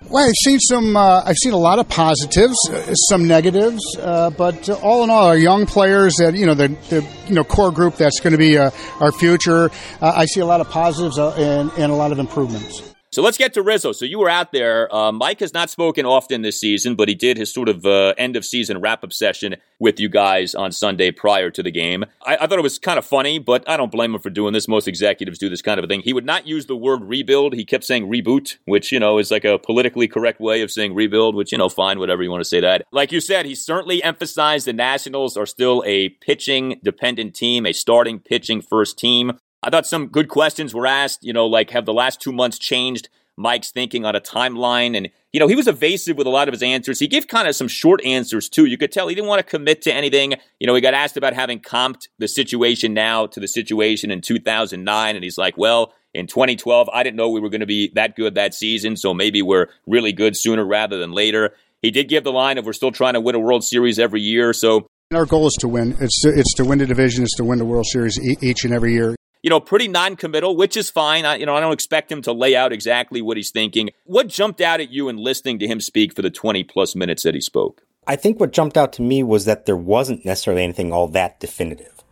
[0.09, 0.97] Well, I've seen some.
[0.97, 5.11] Uh, I've seen a lot of positives, uh, some negatives, uh, but uh, all in
[5.11, 8.31] all, our young players that you know the, the you know core group that's going
[8.31, 9.69] to be uh, our future.
[10.01, 12.89] Uh, I see a lot of positives and, and a lot of improvements.
[13.19, 13.91] So let's get to Rizzo.
[13.91, 14.95] So you were out there.
[14.95, 18.13] Uh, Mike has not spoken often this season, but he did his sort of uh,
[18.17, 22.05] end of season wrap up session with you guys on Sunday prior to the game.
[22.25, 24.53] I, I, thought it was kind of funny, but I don't blame him for doing
[24.53, 24.69] this.
[24.69, 25.99] Most executives do this kind of a thing.
[25.99, 27.55] He would not use the word rebuild.
[27.55, 30.95] He kept saying reboot, which, you know, is like a politically correct way of saying
[30.95, 32.85] rebuild, which, you know, fine, whatever you want to say that.
[32.93, 37.73] Like you said, he certainly emphasized the Nationals are still a pitching dependent team, a
[37.73, 39.33] starting pitching first team.
[39.61, 42.57] I thought some good questions were asked, you know, like have the last two months
[42.57, 44.95] changed Mike's thinking on a timeline?
[44.95, 46.99] And, you know, he was evasive with a lot of his answers.
[46.99, 48.65] He gave kind of some short answers too.
[48.65, 50.35] You could tell he didn't want to commit to anything.
[50.59, 54.21] You know, he got asked about having comped the situation now to the situation in
[54.21, 55.15] 2009.
[55.15, 58.15] And he's like, well, in 2012, I didn't know we were going to be that
[58.15, 58.95] good that season.
[58.95, 61.53] So maybe we're really good sooner rather than later.
[61.81, 64.21] He did give the line of we're still trying to win a World Series every
[64.21, 64.53] year.
[64.53, 65.97] So our goal is to win.
[65.99, 67.23] It's to, it's to win the division.
[67.23, 70.75] It's to win the World Series each and every year you know, pretty non-committal, which
[70.75, 71.25] is fine.
[71.25, 73.89] I, you know, I don't expect him to lay out exactly what he's thinking.
[74.03, 77.23] What jumped out at you in listening to him speak for the 20 plus minutes
[77.23, 77.83] that he spoke?
[78.07, 81.39] I think what jumped out to me was that there wasn't necessarily anything all that
[81.39, 82.03] definitive,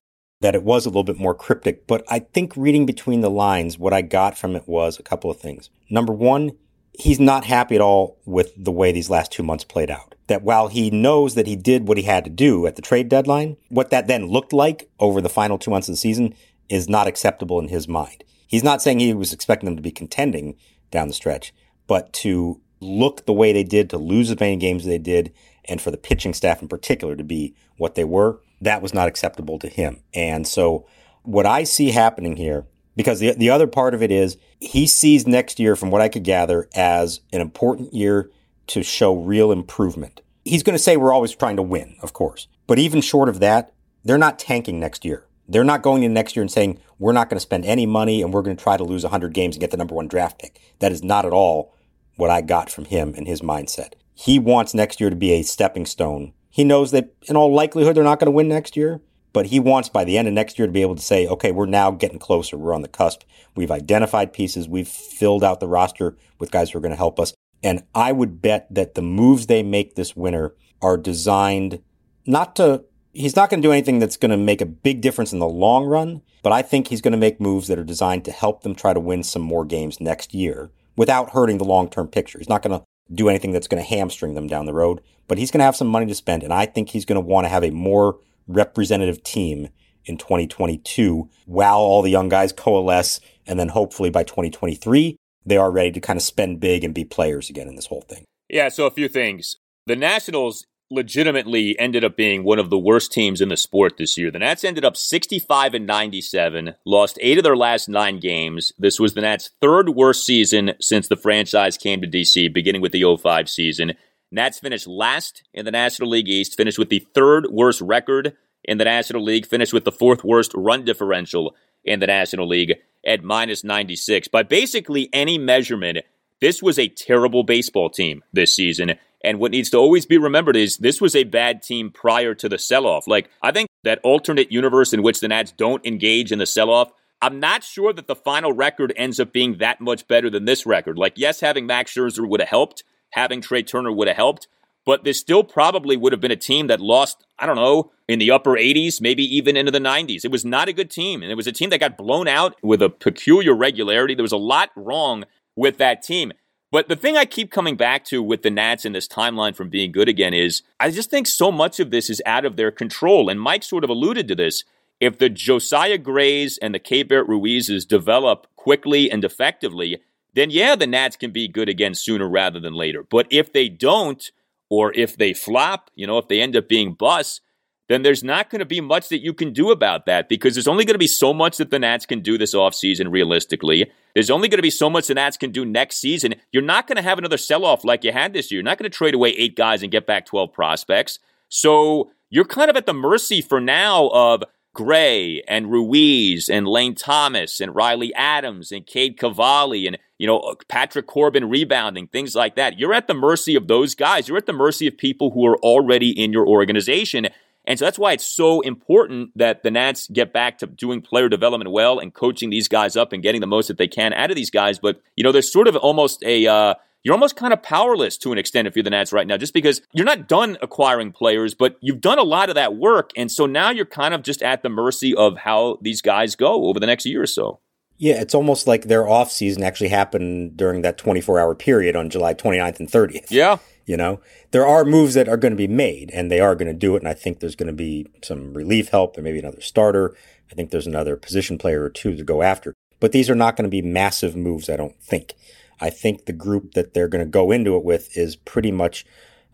[0.42, 1.88] that it was a little bit more cryptic.
[1.88, 5.32] But I think reading between the lines, what I got from it was a couple
[5.32, 5.70] of things.
[5.90, 6.52] Number one,
[6.94, 10.16] he's not happy at all with the way these last two months played out.
[10.28, 13.10] That while he knows that he did what he had to do at the trade
[13.10, 16.36] deadline, what that then looked like over the final two months of the season
[16.70, 18.24] is not acceptable in his mind.
[18.48, 20.56] He's not saying he was expecting them to be contending
[20.92, 21.54] down the stretch,
[21.86, 25.34] but to look the way they did, to lose as many games as they did,
[25.66, 29.08] and for the pitching staff in particular to be what they were, that was not
[29.08, 30.02] acceptable to him.
[30.14, 30.88] And so
[31.24, 32.66] what I see happening here,
[32.96, 36.10] because the, the other part of it is he sees next year, from what I
[36.10, 38.32] could gather, as an important year
[38.68, 40.22] to show real improvement.
[40.46, 42.48] He's going to say we're always trying to win, of course.
[42.66, 45.27] But even short of that, they're not tanking next year.
[45.48, 48.22] They're not going in next year and saying, we're not going to spend any money
[48.22, 50.40] and we're going to try to lose 100 games and get the number one draft
[50.40, 50.60] pick.
[50.80, 51.74] That is not at all
[52.16, 53.94] what I got from him and his mindset.
[54.14, 56.34] He wants next year to be a stepping stone.
[56.50, 59.00] He knows that in all likelihood they're not going to win next year,
[59.32, 61.52] but he wants by the end of next year to be able to say, okay,
[61.52, 62.58] we're now getting closer.
[62.58, 63.22] We're on the cusp.
[63.56, 64.68] We've identified pieces.
[64.68, 67.34] We've filled out the roster with guys who are going to help us.
[67.64, 71.82] And I would bet that the moves they make this winter are designed
[72.26, 72.86] not to
[73.18, 75.48] he's not going to do anything that's going to make a big difference in the
[75.48, 78.62] long run, but I think he's going to make moves that are designed to help
[78.62, 82.38] them try to win some more games next year without hurting the long term picture.
[82.38, 85.38] He's not going to do anything that's going to hamstring them down the road, but
[85.38, 86.44] he's going to have some money to spend.
[86.44, 89.70] And I think he's going to want to have a more representative team
[90.06, 93.20] in 2022 while all the young guys coalesce.
[93.48, 97.04] And then hopefully by 2023, they are ready to kind of spend big and be
[97.04, 98.26] players again in this whole thing.
[98.50, 98.70] Yeah.
[98.70, 99.56] So a few things.
[99.86, 104.18] The Nationals legitimately ended up being one of the worst teams in the sport this
[104.18, 104.32] year.
[104.32, 108.72] The Nats ended up 65 and 97, lost eight of their last nine games.
[108.78, 112.94] This was the Nats' third worst season since the franchise came to DC, beginning with
[112.94, 113.94] the 05 season.
[114.32, 118.78] Nats finished last in the National League East, finished with the third worst record in
[118.78, 122.76] the National League, finished with the fourth worst run differential in the National League
[123.06, 124.28] at minus 96.
[124.28, 126.00] By basically any measurement,
[126.42, 128.96] this was a terrible baseball team this season.
[129.28, 132.48] And what needs to always be remembered is this was a bad team prior to
[132.48, 133.08] the sell off.
[133.08, 136.70] Like, I think that alternate universe in which the Nats don't engage in the sell
[136.70, 140.46] off, I'm not sure that the final record ends up being that much better than
[140.46, 140.98] this record.
[140.98, 144.48] Like, yes, having Max Scherzer would have helped, having Trea Turner would have helped,
[144.86, 148.20] but this still probably would have been a team that lost, I don't know, in
[148.20, 150.24] the upper 80s, maybe even into the 90s.
[150.24, 151.22] It was not a good team.
[151.22, 154.16] And it was a team that got blown out with a peculiar regularity.
[154.16, 155.26] There was a lot wrong
[155.58, 156.32] with that team.
[156.72, 159.70] But the thing I keep coming back to with the Nats in this timeline from
[159.70, 162.72] being good again is I just think so much of this is out of their
[162.72, 163.30] control.
[163.30, 164.64] And Mike sort of alluded to this.
[165.00, 170.00] If the Josiah Grays and the Keibert Ruizes develop quickly and effectively,
[170.34, 173.04] then yeah, the Nats can be good again sooner rather than later.
[173.04, 174.30] But if they don't,
[174.70, 177.42] or if they flop, you know, if they end up being busts,
[177.88, 180.68] then there's not going to be much that you can do about that because there's
[180.68, 183.90] only going to be so much that the Nats can do this offseason realistically.
[184.18, 186.34] There's only going to be so much the Nats can do next season.
[186.52, 188.58] You're not going to have another sell off like you had this year.
[188.58, 191.20] You're not going to trade away eight guys and get back 12 prospects.
[191.50, 194.44] So you're kind of at the mercy for now of
[194.74, 200.56] Gray and Ruiz and Lane Thomas and Riley Adams and Cade Cavalli and you know
[200.68, 202.80] Patrick Corbin rebounding things like that.
[202.80, 204.28] You're at the mercy of those guys.
[204.28, 207.28] You're at the mercy of people who are already in your organization.
[207.68, 211.28] And so that's why it's so important that the Nats get back to doing player
[211.28, 214.32] development well and coaching these guys up and getting the most that they can out
[214.32, 214.80] of these guys.
[214.80, 218.32] But, you know, there's sort of almost a, uh, you're almost kind of powerless to
[218.32, 221.54] an extent if you're the Nats right now, just because you're not done acquiring players,
[221.54, 223.12] but you've done a lot of that work.
[223.16, 226.66] And so now you're kind of just at the mercy of how these guys go
[226.66, 227.60] over the next year or so.
[227.98, 232.10] Yeah, it's almost like their off season actually happened during that 24 hour period on
[232.10, 233.28] July 29th and 30th.
[233.30, 233.58] Yeah.
[233.88, 234.20] You know,
[234.52, 236.96] there are moves that are going to be made and they are going to do
[236.96, 237.00] it.
[237.00, 239.16] And I think there's going to be some relief help.
[239.16, 240.14] There may be another starter.
[240.52, 242.74] I think there's another position player or two to go after.
[243.00, 245.36] But these are not going to be massive moves, I don't think.
[245.80, 249.06] I think the group that they're going to go into it with is pretty much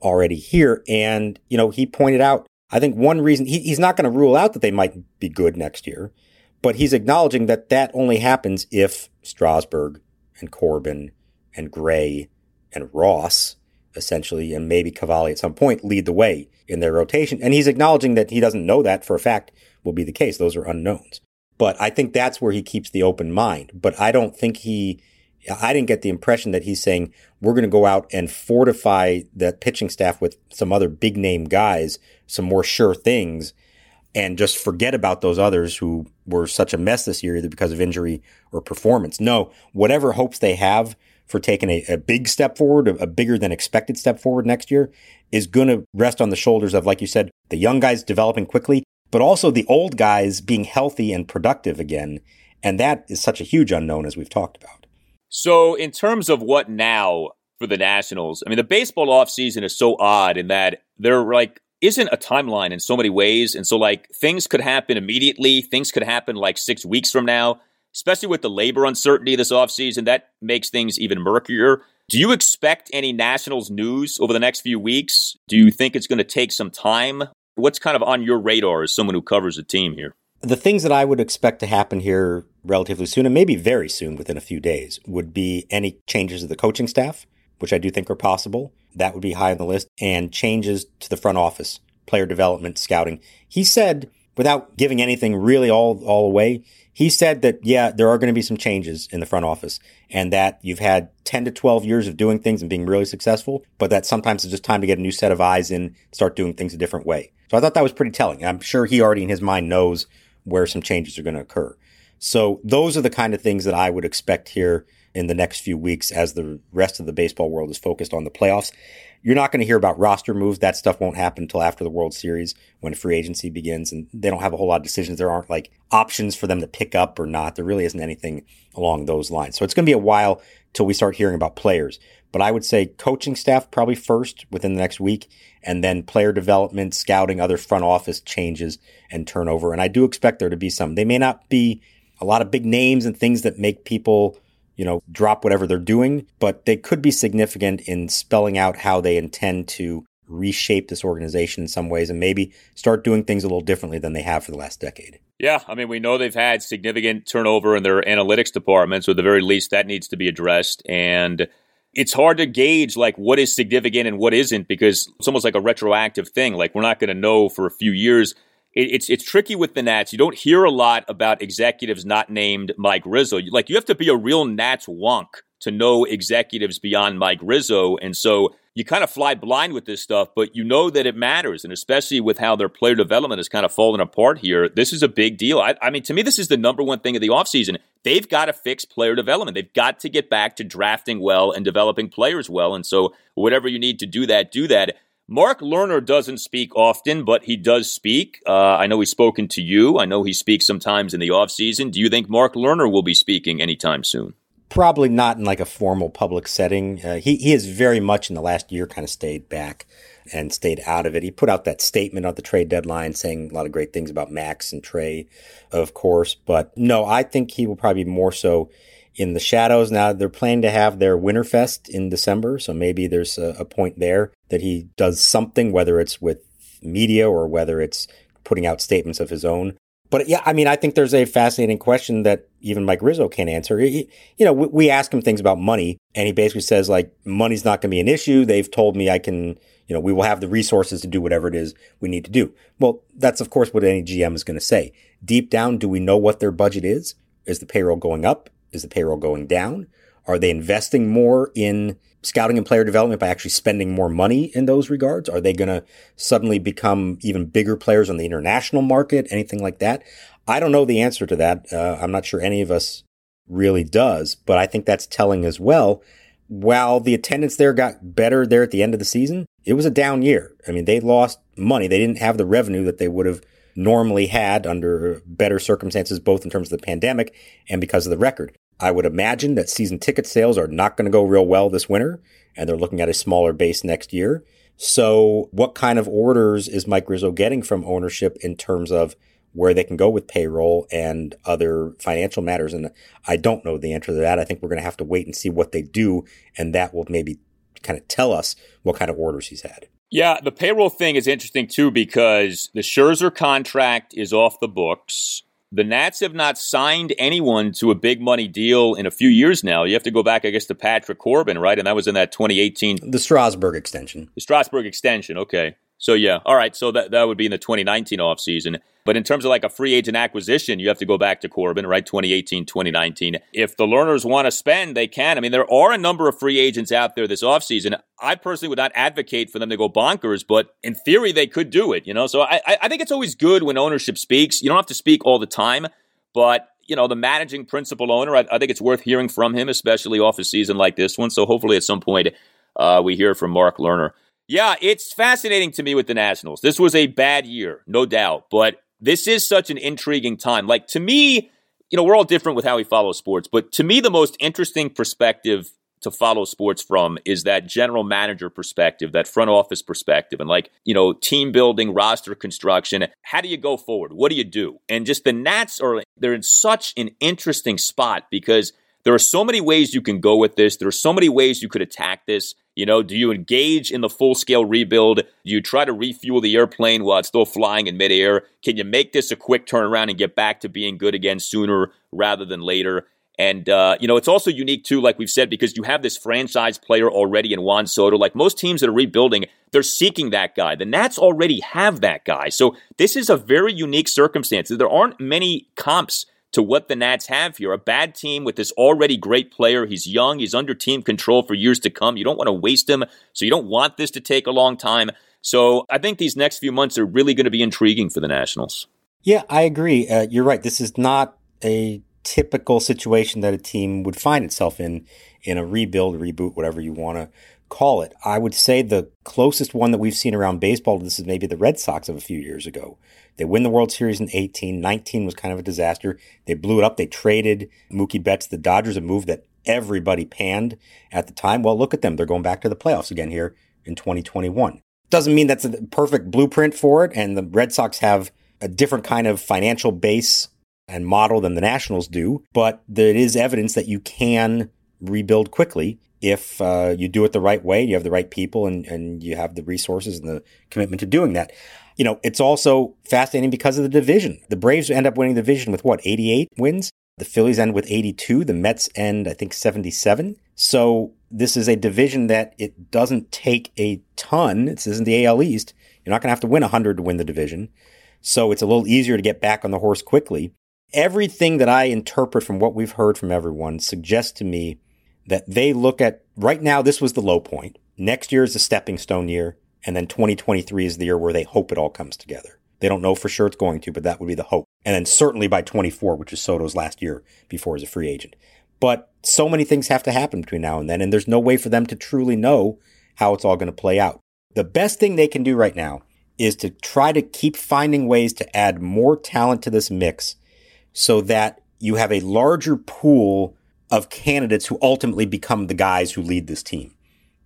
[0.02, 0.84] already here.
[0.88, 4.18] And, you know, he pointed out, I think one reason he, he's not going to
[4.18, 6.12] rule out that they might be good next year,
[6.64, 10.02] but he's acknowledging that that only happens if Strasburg
[10.40, 11.12] and Corbin
[11.56, 12.30] and Gray
[12.72, 13.58] and Ross
[13.96, 17.40] essentially, and maybe Cavalli at some point lead the way in their rotation.
[17.42, 19.52] And he's acknowledging that he doesn't know that for a fact
[19.84, 20.38] will be the case.
[20.38, 21.22] Those are unknowns.
[21.58, 23.72] But I think that's where he keeps the open mind.
[23.74, 25.02] But I don't think he,
[25.62, 29.22] I didn't get the impression that he's saying we're going to go out and fortify
[29.36, 33.54] that pitching staff with some other big name guys, some more sure things,
[34.16, 37.72] and just forget about those others who were such a mess this year, either because
[37.72, 38.22] of injury
[38.52, 39.20] or performance.
[39.20, 40.96] No, whatever hopes they have
[41.34, 44.70] for taking a, a big step forward, a, a bigger than expected step forward next
[44.70, 44.92] year,
[45.32, 48.46] is going to rest on the shoulders of, like you said, the young guys developing
[48.46, 52.20] quickly, but also the old guys being healthy and productive again.
[52.62, 54.86] And that is such a huge unknown, as we've talked about.
[55.30, 59.76] So, in terms of what now for the Nationals, I mean, the baseball offseason is
[59.76, 63.56] so odd in that there like isn't a timeline in so many ways.
[63.56, 67.60] And so, like, things could happen immediately, things could happen like six weeks from now
[67.96, 70.06] especially with the labor uncertainty this offseason.
[70.06, 71.82] That makes things even murkier.
[72.10, 75.38] Do you expect any Nationals news over the next few weeks?
[75.48, 77.24] Do you think it's going to take some time?
[77.56, 80.14] What's kind of on your radar as someone who covers the team here?
[80.42, 84.18] The things that I would expect to happen here relatively soon, and maybe very soon
[84.18, 87.26] within a few days, would be any changes to the coaching staff,
[87.60, 88.74] which I do think are possible.
[88.94, 92.78] That would be high on the list, and changes to the front office, player development,
[92.78, 93.22] scouting.
[93.48, 98.18] He said, without giving anything really all, all away, he said that, yeah, there are
[98.18, 99.80] going to be some changes in the front office
[100.10, 103.66] and that you've had 10 to 12 years of doing things and being really successful,
[103.80, 106.36] but that sometimes it's just time to get a new set of eyes in, start
[106.36, 107.32] doing things a different way.
[107.50, 108.46] So I thought that was pretty telling.
[108.46, 110.06] I'm sure he already in his mind knows
[110.44, 111.76] where some changes are going to occur.
[112.20, 115.60] So those are the kind of things that I would expect here in the next
[115.62, 118.72] few weeks as the rest of the baseball world is focused on the playoffs.
[119.24, 120.60] You're not going to hear about roster moves.
[120.60, 123.94] That stuff won't happen until after the World Series when free agency begins.
[123.94, 125.18] And they don't have a whole lot of decisions.
[125.18, 127.56] There aren't like options for them to pick up or not.
[127.56, 128.46] There really isn't anything
[128.76, 129.58] along those lines.
[129.58, 130.42] So it's going to be a while
[130.74, 132.00] till we start hearing about players.
[132.34, 135.30] But I would say coaching staff probably first within the next week,
[135.62, 138.78] and then player development, scouting, other front office changes
[139.10, 139.72] and turnover.
[139.72, 140.96] And I do expect there to be some.
[140.96, 141.82] They may not be
[142.20, 144.38] a lot of big names and things that make people
[144.76, 149.02] you know, drop whatever they're doing, but they could be significant in spelling out how
[149.02, 153.48] they intend to reshape this organization in some ways and maybe start doing things a
[153.48, 155.20] little differently than they have for the last decade.
[155.40, 159.18] Yeah, I mean, we know they've had significant turnover in their analytics department, so at
[159.18, 160.82] the very least, that needs to be addressed.
[160.88, 161.48] And
[161.94, 165.56] it's hard to gauge like what is significant and what isn't because it's almost like
[165.56, 166.54] a retroactive thing.
[166.54, 168.36] Like we're not going to know for a few years.
[168.74, 170.12] It's it's tricky with the Nats.
[170.12, 173.40] You don't hear a lot about executives not named Mike Rizzo.
[173.52, 175.28] Like you have to be a real Nats wonk
[175.60, 180.02] to know executives beyond Mike Rizzo, and so you kind of fly blind with this
[180.02, 181.64] stuff, but you know that it matters.
[181.64, 185.04] And especially with how their player development is kind of fallen apart here, this is
[185.04, 185.60] a big deal.
[185.60, 187.78] I, I, mean, to me, this is the number one thing of the offseason.
[188.04, 189.54] They've got to fix player development.
[189.56, 192.74] They've got to get back to drafting well and developing players well.
[192.74, 194.96] And so, whatever you need to do that, do that.
[195.28, 198.42] Mark Lerner doesn't speak often, but he does speak.
[198.46, 199.98] Uh, I know he's spoken to you.
[199.98, 201.92] I know he speaks sometimes in the offseason.
[201.92, 204.34] Do you think Mark Lerner will be speaking anytime soon?
[204.74, 207.00] probably not in like a formal public setting.
[207.06, 209.86] Uh, he he has very much in the last year kind of stayed back
[210.34, 211.22] and stayed out of it.
[211.22, 214.10] He put out that statement on the trade deadline saying a lot of great things
[214.10, 215.26] about Max and Trea,
[215.72, 216.34] of course.
[216.34, 218.72] But no, I think he will probably be more so
[219.16, 219.92] in the shadows.
[219.92, 224.00] Now they're planning to have their Winterfest in December, so maybe there's a, a point
[224.00, 226.40] there that he does something, whether it's with
[226.82, 228.08] media or whether it's
[228.44, 229.78] putting out statements of his own.
[230.10, 233.50] But yeah, I mean, I think there's a fascinating question that even Mike Rizzo can't
[233.50, 233.80] answer.
[233.80, 234.08] He,
[234.38, 237.66] you know, we, we ask him things about money, and he basically says like, money's
[237.66, 238.46] not going to be an issue.
[238.46, 239.58] They've told me I can,
[239.88, 242.32] you know, we will have the resources to do whatever it is we need to
[242.32, 242.54] do.
[242.80, 244.94] Well, that's of course what any GM is going to say.
[245.26, 247.16] Deep down, do we know what their budget is?
[247.48, 248.52] Is the payroll going up?
[248.74, 249.88] Is the payroll going down?
[250.26, 254.66] Are they investing more in scouting and player development by actually spending more money in
[254.66, 255.28] those regards?
[255.30, 255.84] Are they going to
[256.16, 259.28] suddenly become even bigger players on the international market?
[259.30, 260.04] Anything like that?
[260.48, 261.72] I don't know the answer to that.
[261.72, 263.04] Uh, I'm not sure any of us
[263.48, 266.02] really does, but I think that's telling as well.
[266.48, 269.86] While the attendance there got better there at the end of the season, it was
[269.86, 270.56] a down year.
[270.68, 271.88] I mean, they lost money.
[271.88, 273.42] They didn't have the revenue that they would have
[273.76, 277.34] normally had under better circumstances, both in terms of the pandemic
[277.70, 278.56] and because of the record.
[278.84, 281.88] I would imagine that season ticket sales are not going to go real well this
[281.88, 282.22] winter,
[282.58, 284.44] and they're looking at a smaller base next year.
[284.76, 289.16] So, what kind of orders is Mike Rizzo getting from ownership in terms of
[289.54, 292.74] where they can go with payroll and other financial matters?
[292.74, 292.92] And
[293.26, 294.38] I don't know the answer to that.
[294.38, 296.26] I think we're going to have to wait and see what they do,
[296.58, 297.40] and that will maybe
[297.84, 299.88] kind of tell us what kind of orders he's had.
[300.12, 305.43] Yeah, the payroll thing is interesting too because the Scherzer contract is off the books
[305.74, 309.64] the Nats have not signed anyone to a big money deal in a few years
[309.64, 309.84] now.
[309.84, 311.80] You have to go back, I guess, to Patrick Corbin, right?
[311.80, 313.10] And that was in that 2018.
[313.10, 314.30] The Strasburg extension.
[314.36, 315.76] The Strasburg extension, okay.
[315.98, 316.76] So, yeah, all right.
[316.76, 318.80] So that, that would be in the 2019 offseason.
[319.06, 321.50] But in terms of like a free agent acquisition, you have to go back to
[321.50, 322.06] Corbin, right?
[322.06, 323.38] 2018, 2019.
[323.52, 325.38] If the Lerners want to spend, they can.
[325.38, 328.00] I mean, there are a number of free agents out there this offseason.
[328.22, 331.70] I personally would not advocate for them to go bonkers, but in theory, they could
[331.70, 332.28] do it, you know?
[332.28, 334.62] So I, I think it's always good when ownership speaks.
[334.62, 335.88] You don't have to speak all the time,
[336.34, 339.70] but you know, the managing principal owner, I, I, think it's worth hearing from him,
[339.70, 341.30] especially off a season like this one.
[341.30, 342.28] So hopefully at some point
[342.76, 344.12] uh, we hear from Mark Lerner.
[344.48, 346.60] Yeah, it's fascinating to me with the Nationals.
[346.62, 350.66] This was a bad year, no doubt, but this is such an intriguing time.
[350.66, 351.52] Like to me,
[351.90, 354.38] you know, we're all different with how we follow sports, but to me, the most
[354.40, 355.70] interesting perspective
[356.02, 360.70] to follow sports from is that general manager perspective, that front office perspective, and like,
[360.86, 363.06] you know, team building, roster construction.
[363.22, 364.14] How do you go forward?
[364.14, 364.80] What do you do?
[364.90, 368.74] And just the Nats are, they're in such an interesting spot because
[369.04, 370.78] there are so many ways you can go with this.
[370.78, 372.56] There are so many ways you could attack this.
[372.76, 375.18] You know, do you engage in the full scale rebuild?
[375.18, 378.44] Do you try to refuel the airplane while it's still flying in midair?
[378.64, 381.92] Can you make this a quick turnaround and get back to being good again sooner
[382.12, 383.06] rather than later?
[383.38, 386.18] And, uh, you know, it's also unique too, like we've said, because you have this
[386.18, 388.16] franchise player already in Juan Soto.
[388.16, 390.76] Like most teams that are rebuilding, they're seeking that guy.
[390.76, 392.50] The Nats already have that guy.
[392.50, 394.70] So this is a very unique circumstance.
[394.70, 397.74] There aren't many comps to what the Nats have here.
[397.74, 399.86] A bad team with this already great player.
[399.86, 402.18] He's young, he's under team control for years to come.
[402.18, 404.78] You don't want to waste him, so you don't want this to take a long
[404.78, 405.12] time.
[405.42, 408.30] So I think these next few months are really going to be intriguing for the
[408.30, 408.88] Nationals.
[409.24, 410.08] Yeah, I agree.
[410.08, 410.64] Uh, you're right.
[410.64, 415.06] This is not a typical situation that a team would find itself in
[415.44, 417.30] in a rebuild, reboot, whatever you want to
[417.68, 418.14] call it.
[418.24, 421.48] I would say the closest one that we've seen around baseball to this is maybe
[421.48, 422.98] the Red Sox of a few years ago.
[423.38, 424.80] They win the World Series in 18.
[424.80, 426.18] 19 was kind of a disaster.
[426.46, 426.98] They blew it up.
[426.98, 428.48] They traded Mookie Betts.
[428.48, 430.78] The Dodgers, a move that everybody panned
[431.12, 431.64] at the time.
[431.64, 432.16] Well, look at them.
[432.16, 433.56] They're going back to the playoffs again here
[433.86, 434.82] in 2021.
[435.10, 437.12] Doesn't mean that's a perfect blueprint for it.
[437.16, 438.32] And the Red Sox have
[438.62, 440.50] a different kind of financial base
[440.88, 444.70] and model than the Nationals do, but there is evidence that you can
[445.00, 448.66] rebuild quickly if uh, you do it the right way, you have the right people,
[448.66, 451.52] and, and you have the resources and the commitment to doing that.
[451.96, 454.40] You know, it's also fascinating because of the division.
[454.50, 456.92] The Braves end up winning the division with what, 88 wins?
[457.18, 458.44] The Phillies end with 82.
[458.44, 460.36] The Mets end, I think, 77.
[460.56, 464.66] So this is a division that it doesn't take a ton.
[464.66, 465.74] This isn't the AL East.
[466.04, 467.70] You're not going to have to win 100 to win the division.
[468.22, 470.54] So it's a little easier to get back on the horse quickly.
[470.94, 474.80] Everything that I interpret from what we've heard from everyone suggests to me
[475.28, 477.78] that they look at right now, this was the low point.
[477.98, 479.58] Next year is a stepping stone year.
[479.86, 482.60] And then 2023 is the year where they hope it all comes together.
[482.80, 484.66] They don't know for sure it's going to, but that would be the hope.
[484.86, 488.36] And then certainly by 24, which is Soto's last year before he's a free agent.
[488.80, 491.56] But so many things have to happen between now and then, and there's no way
[491.56, 492.80] for them to truly know
[493.16, 494.20] how it's all going to play out.
[494.56, 496.02] The best thing they can do right now
[496.38, 500.36] is to try to keep finding ways to add more talent to this mix
[500.92, 503.56] so that you have a larger pool
[503.90, 506.94] of candidates who ultimately become the guys who lead this team.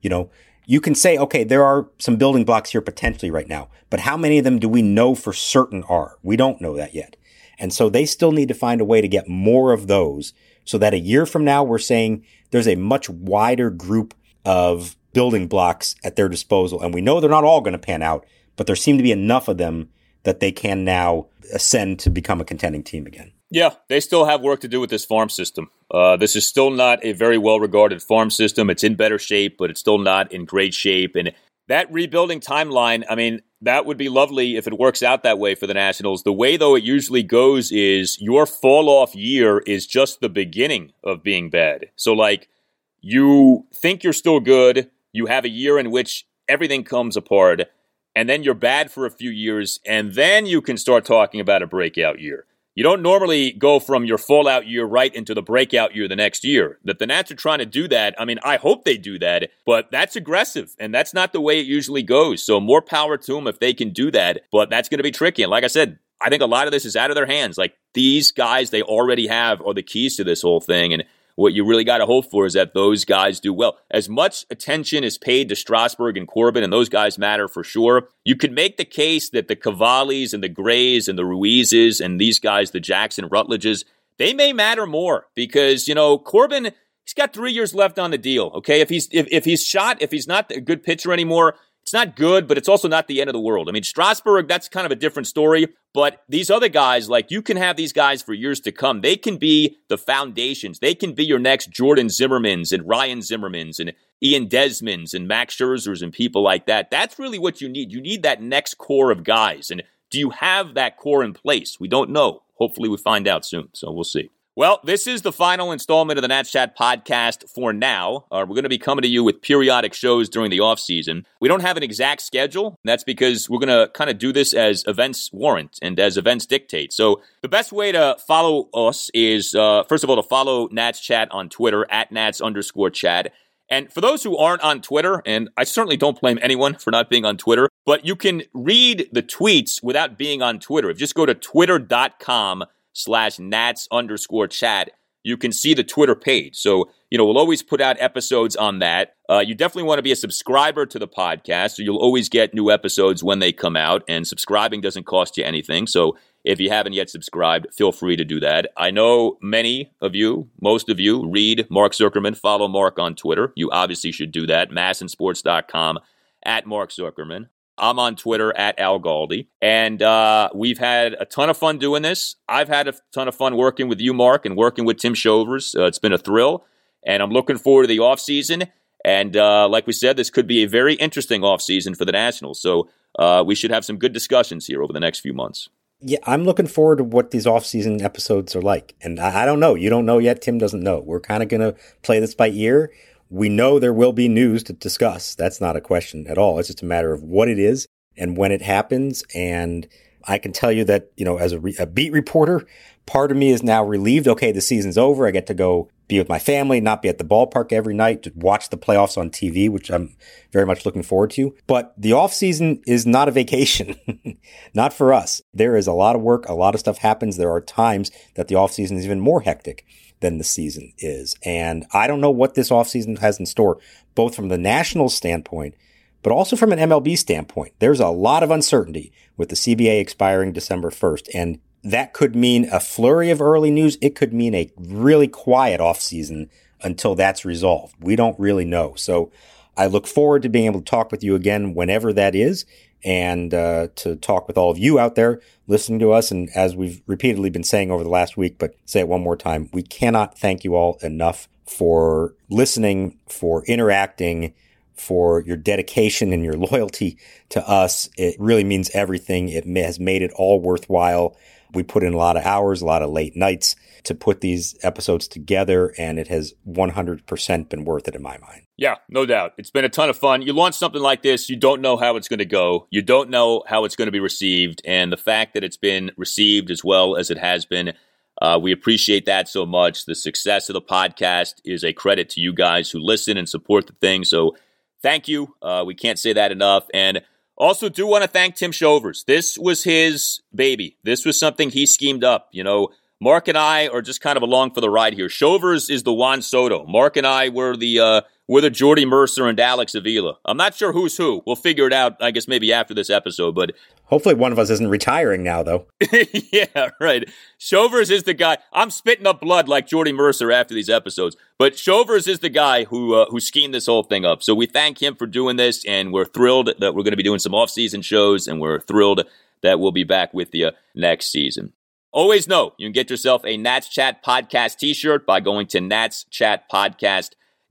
[0.02, 0.30] You know,
[0.70, 4.18] you can say, okay, there are some building blocks here potentially right now, but how
[4.18, 6.18] many of them do we know for certain are?
[6.22, 7.16] We don't know that yet.
[7.58, 10.34] And so they still need to find a way to get more of those
[10.66, 14.14] so that a year from now, we're saying there's a much wider group
[14.44, 16.82] of building blocks at their disposal.
[16.82, 18.26] And we know they're not all going to pan out,
[18.58, 19.90] but there seem to be enough of them
[20.24, 23.32] that they can now ascend to become a contending team again.
[23.50, 25.70] Yeah, they still have work to do with this farm system.
[25.90, 28.70] Uh, this is still not a very well regarded farm system.
[28.70, 31.16] It's in better shape, but it's still not in great shape.
[31.16, 31.32] And
[31.68, 35.56] that rebuilding timeline, I mean, that would be lovely if it works out that way
[35.56, 36.24] for the Nationals.
[36.24, 40.94] The way, though, it usually goes is your fall off year is just the beginning
[41.04, 41.88] of being bad.
[41.96, 42.50] So, like,
[43.02, 47.64] you think you're still good, you have a year in which everything comes apart,
[48.16, 51.62] and then you're bad for a few years, and then you can start talking about
[51.62, 52.46] a breakout year.
[52.78, 56.44] You don't normally go from your fallout year right into the breakout year the next
[56.44, 56.78] year.
[56.84, 58.14] That the Nats are trying to do that.
[58.20, 61.60] I mean, I hope they do that, but that's aggressive, and that's not the way
[61.60, 62.46] it usually goes.
[62.46, 65.10] So more power to them if they can do that, but that's going to be
[65.10, 65.42] tricky.
[65.42, 67.58] And like I said, I think a lot of this is out of their hands.
[67.58, 71.04] Like these guys they already have are the keys to this whole thing, and
[71.38, 73.78] what you really got to hope for is that those guys do well.
[73.92, 78.10] As much attention is paid to Strasburg and Corbin, and those guys matter for sure,
[78.26, 82.20] you could make the case that the Cavallis and the Grays and the Ruizes and
[82.20, 83.86] these guys, the Jackson Rutledges,
[84.18, 86.72] they may matter more because, you know, Corbin,
[87.06, 88.52] he's got three years left on the deal.
[88.56, 88.82] Okay.
[88.82, 91.54] If he's, if, if he's shot, if he's not a good pitcher anymore,
[91.88, 93.70] it's not good, but it's also not the end of the world.
[93.70, 95.70] I mean, Strasburg, that's kind of a different story.
[95.94, 99.00] But these other guys, like you can have these guys for years to come.
[99.00, 100.80] They can be the foundations.
[100.80, 105.56] They can be your next Jordan Zimmermans and Ryan Zimmermans and Ian Desmonds and Max
[105.56, 106.92] Scherzers and people like that.
[106.92, 107.94] That's really what you need.
[107.94, 109.72] You need that next core of guys.
[109.72, 109.82] And
[110.12, 111.80] do you have that core in place?
[111.80, 112.44] We don't know.
[112.56, 113.70] Hopefully, we find out soon.
[113.72, 114.30] So we'll see.
[114.58, 118.26] Well, this is the final installment of the Nats Chat podcast for now.
[118.32, 121.28] Uh, we're going to be coming to you with periodic shows during the off season.
[121.40, 122.76] We don't have an exact schedule.
[122.84, 126.48] that's because we're going to kind of do this as events warrant and as events
[126.48, 126.92] dictate.
[126.92, 131.02] So the best way to follow us is, uh, first of all, to follow Nats
[131.02, 133.34] Chat on Twitter at Nats underscore chat.
[133.70, 137.12] And for those who aren't on Twitter, and I certainly don't blame anyone for not
[137.12, 140.90] being on Twitter, but you can read the tweets without being on Twitter.
[140.90, 142.64] If you just go to twitter.com
[142.98, 144.92] slash Nats underscore chat,
[145.24, 146.56] you can see the Twitter page.
[146.56, 149.16] So, you know, we'll always put out episodes on that.
[149.30, 152.54] Uh, you definitely want to be a subscriber to the podcast, so you'll always get
[152.54, 155.86] new episodes when they come out, and subscribing doesn't cost you anything.
[155.86, 158.70] So, if you haven't yet subscribed, feel free to do that.
[158.78, 163.52] I know many of you, most of you, read Mark Zuckerman, follow Mark on Twitter.
[163.58, 164.70] You obviously should do that.
[164.72, 166.00] MASNsports.com
[166.46, 167.48] at Mark Zuckerman.
[167.78, 172.02] I'm on Twitter at Al Galdi, and uh, we've had a ton of fun doing
[172.02, 172.36] this.
[172.48, 175.76] I've had a ton of fun working with you, Mark, and working with Tim Shovers.
[175.78, 176.66] Uh, it's been a thrill,
[177.06, 178.66] and I'm looking forward to the off season.
[179.06, 182.12] And uh, like we said, this could be a very interesting off season for the
[182.12, 182.62] Nationals.
[182.62, 185.70] So uh, we should have some good discussions here over the next few months.
[186.00, 188.96] Yeah, I'm looking forward to what these off-season episodes are like.
[189.02, 189.74] And I, I don't know.
[189.74, 190.42] You don't know yet.
[190.42, 191.00] Tim doesn't know.
[191.00, 192.92] We're kind of going to play this by ear
[193.30, 195.36] we know there will be news to discuss.
[195.36, 196.60] That's not a question at all.
[196.60, 199.24] It's just a matter of what it is and when it happens.
[199.36, 199.88] And
[200.26, 202.66] I can tell you that, you know, as a, re- a, beat reporter,
[203.06, 204.28] part of me is now relieved.
[204.28, 205.28] Okay, the season's over.
[205.28, 208.24] I get to go be with my family, not be at the ballpark every night
[208.24, 210.16] to watch the playoffs on TV, which I'm
[210.52, 211.54] very much looking forward to.
[211.68, 213.96] But the off season is not a vacation,
[214.74, 215.42] not for us.
[215.54, 216.48] There is a lot of work.
[216.48, 217.36] A lot of stuff happens.
[217.36, 219.86] There are times that the off season is even more hectic
[220.20, 221.36] than the season is.
[221.44, 223.78] And I don't know what this offseason has in store,
[224.16, 225.76] both from the national standpoint,
[226.24, 227.74] but also from an MLB standpoint.
[227.80, 231.30] There's a lot of uncertainty with the CBA expiring December 1st.
[231.34, 233.98] And that could mean a flurry of early news.
[234.02, 236.50] It could mean a really quiet offseason
[236.82, 237.96] until that's resolved.
[238.00, 238.94] We don't really know.
[238.96, 239.32] So
[239.78, 242.66] I look forward to being able to talk with you again whenever that is
[243.04, 246.32] and uh, to talk with all of you out there listening to us.
[246.32, 249.38] And as we've repeatedly been saying over the last week, but say it one more
[249.38, 254.54] time, we cannot thank you all enough for listening, for interacting,
[254.94, 257.18] for your dedication and your loyalty
[257.50, 258.10] to us.
[258.18, 259.50] It really means everything.
[259.50, 261.36] It has made it all worthwhile.
[261.74, 264.76] We put in a lot of hours, a lot of late nights to put these
[264.84, 268.64] episodes together, and it has 100% been worth it in my mind.
[268.78, 269.54] Yeah, no doubt.
[269.58, 270.42] It's been a ton of fun.
[270.42, 272.88] You launch something like this, you don't know how it's going to go.
[272.90, 274.82] You don't know how it's going to be received.
[274.86, 277.94] And the fact that it's been received as well as it has been,
[278.42, 280.06] uh, we appreciate that so much.
[280.06, 283.88] The success of the podcast is a credit to you guys who listen and support
[283.88, 284.24] the thing.
[284.24, 284.56] So
[285.02, 285.56] thank you.
[285.62, 286.86] Uh, we can't say that enough.
[286.94, 287.24] And
[287.58, 289.24] also, do want to thank Tim Shovers.
[289.26, 290.98] This was his baby.
[291.04, 292.50] This was something he schemed up.
[292.52, 292.90] You know,
[293.20, 295.28] Mark and I are just kind of along for the ride here.
[295.28, 296.86] Shovers is the Juan Soto.
[296.86, 300.38] Mark and I were the uh, were the Jordy Mercer and Alex Avila.
[300.46, 301.42] I'm not sure who's who.
[301.46, 302.16] We'll figure it out.
[302.22, 303.56] I guess maybe after this episode.
[303.56, 303.74] But
[304.06, 305.86] hopefully, one of us isn't retiring now, though.
[306.52, 307.30] yeah, right.
[307.58, 308.58] Shovers is the guy.
[308.72, 311.36] I'm spitting up blood like Jordy Mercer after these episodes.
[311.58, 314.44] But Shovers is the guy who uh, who schemed this whole thing up.
[314.44, 317.24] So we thank him for doing this, and we're thrilled that we're going to be
[317.24, 319.26] doing some off season shows, and we're thrilled
[319.64, 321.74] that we'll be back with you next season.
[322.14, 325.82] Always know you can get yourself a Nats Chat Podcast t shirt by going to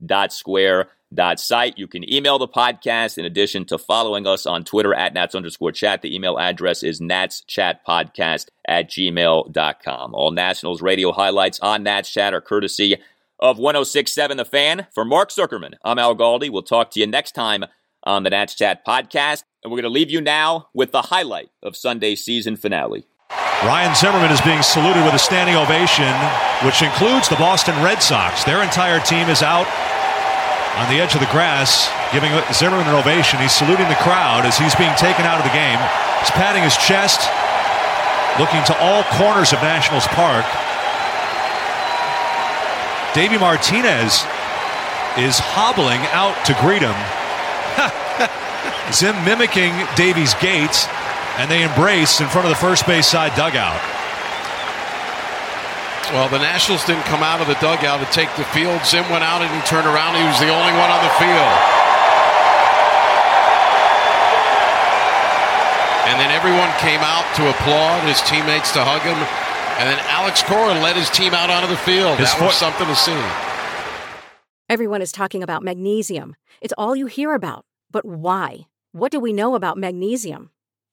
[0.03, 1.77] natschatpodcast.square.site.
[1.77, 5.71] You can email the podcast in addition to following us on Twitter at Nats underscore
[5.71, 6.01] chat.
[6.01, 10.13] The email address is natschatpodcast at gmail.com.
[10.13, 12.97] All Nationals radio highlights on Nats Chat are courtesy
[13.39, 14.87] of 1067 The Fan.
[14.93, 16.49] For Mark Zuckerman, I'm Al Galdi.
[16.49, 17.65] We'll talk to you next time
[18.03, 19.43] on the Nats Chat podcast.
[19.63, 23.07] And we're going to leave you now with the highlight of Sunday's season finale.
[23.65, 26.13] Ryan Zimmerman is being saluted with a standing ovation,
[26.61, 28.43] which includes the Boston Red Sox.
[28.43, 29.65] Their entire team is out
[30.77, 33.41] on the edge of the grass, giving Zimmerman an ovation.
[33.41, 35.81] He's saluting the crowd as he's being taken out of the game.
[36.21, 37.25] He's patting his chest,
[38.37, 40.45] looking to all corners of Nationals Park.
[43.17, 44.21] Davey Martinez
[45.17, 46.93] is hobbling out to greet him.
[48.93, 50.87] Zim mimicking Davey's gait
[51.37, 53.79] and they embrace in front of the first base side dugout.
[56.11, 58.79] Well, the Nationals didn't come out of the dugout to take the field.
[58.85, 60.15] Zim went out and he turned around.
[60.15, 61.53] He was the only one on the field.
[66.07, 69.19] And then everyone came out to applaud, his teammates to hug him.
[69.77, 72.17] And then Alex Cora led his team out onto the field.
[72.17, 73.19] His that was something to see.
[74.69, 76.35] Everyone is talking about magnesium.
[76.61, 77.65] It's all you hear about.
[77.91, 78.67] But why?
[78.93, 80.51] What do we know about magnesium?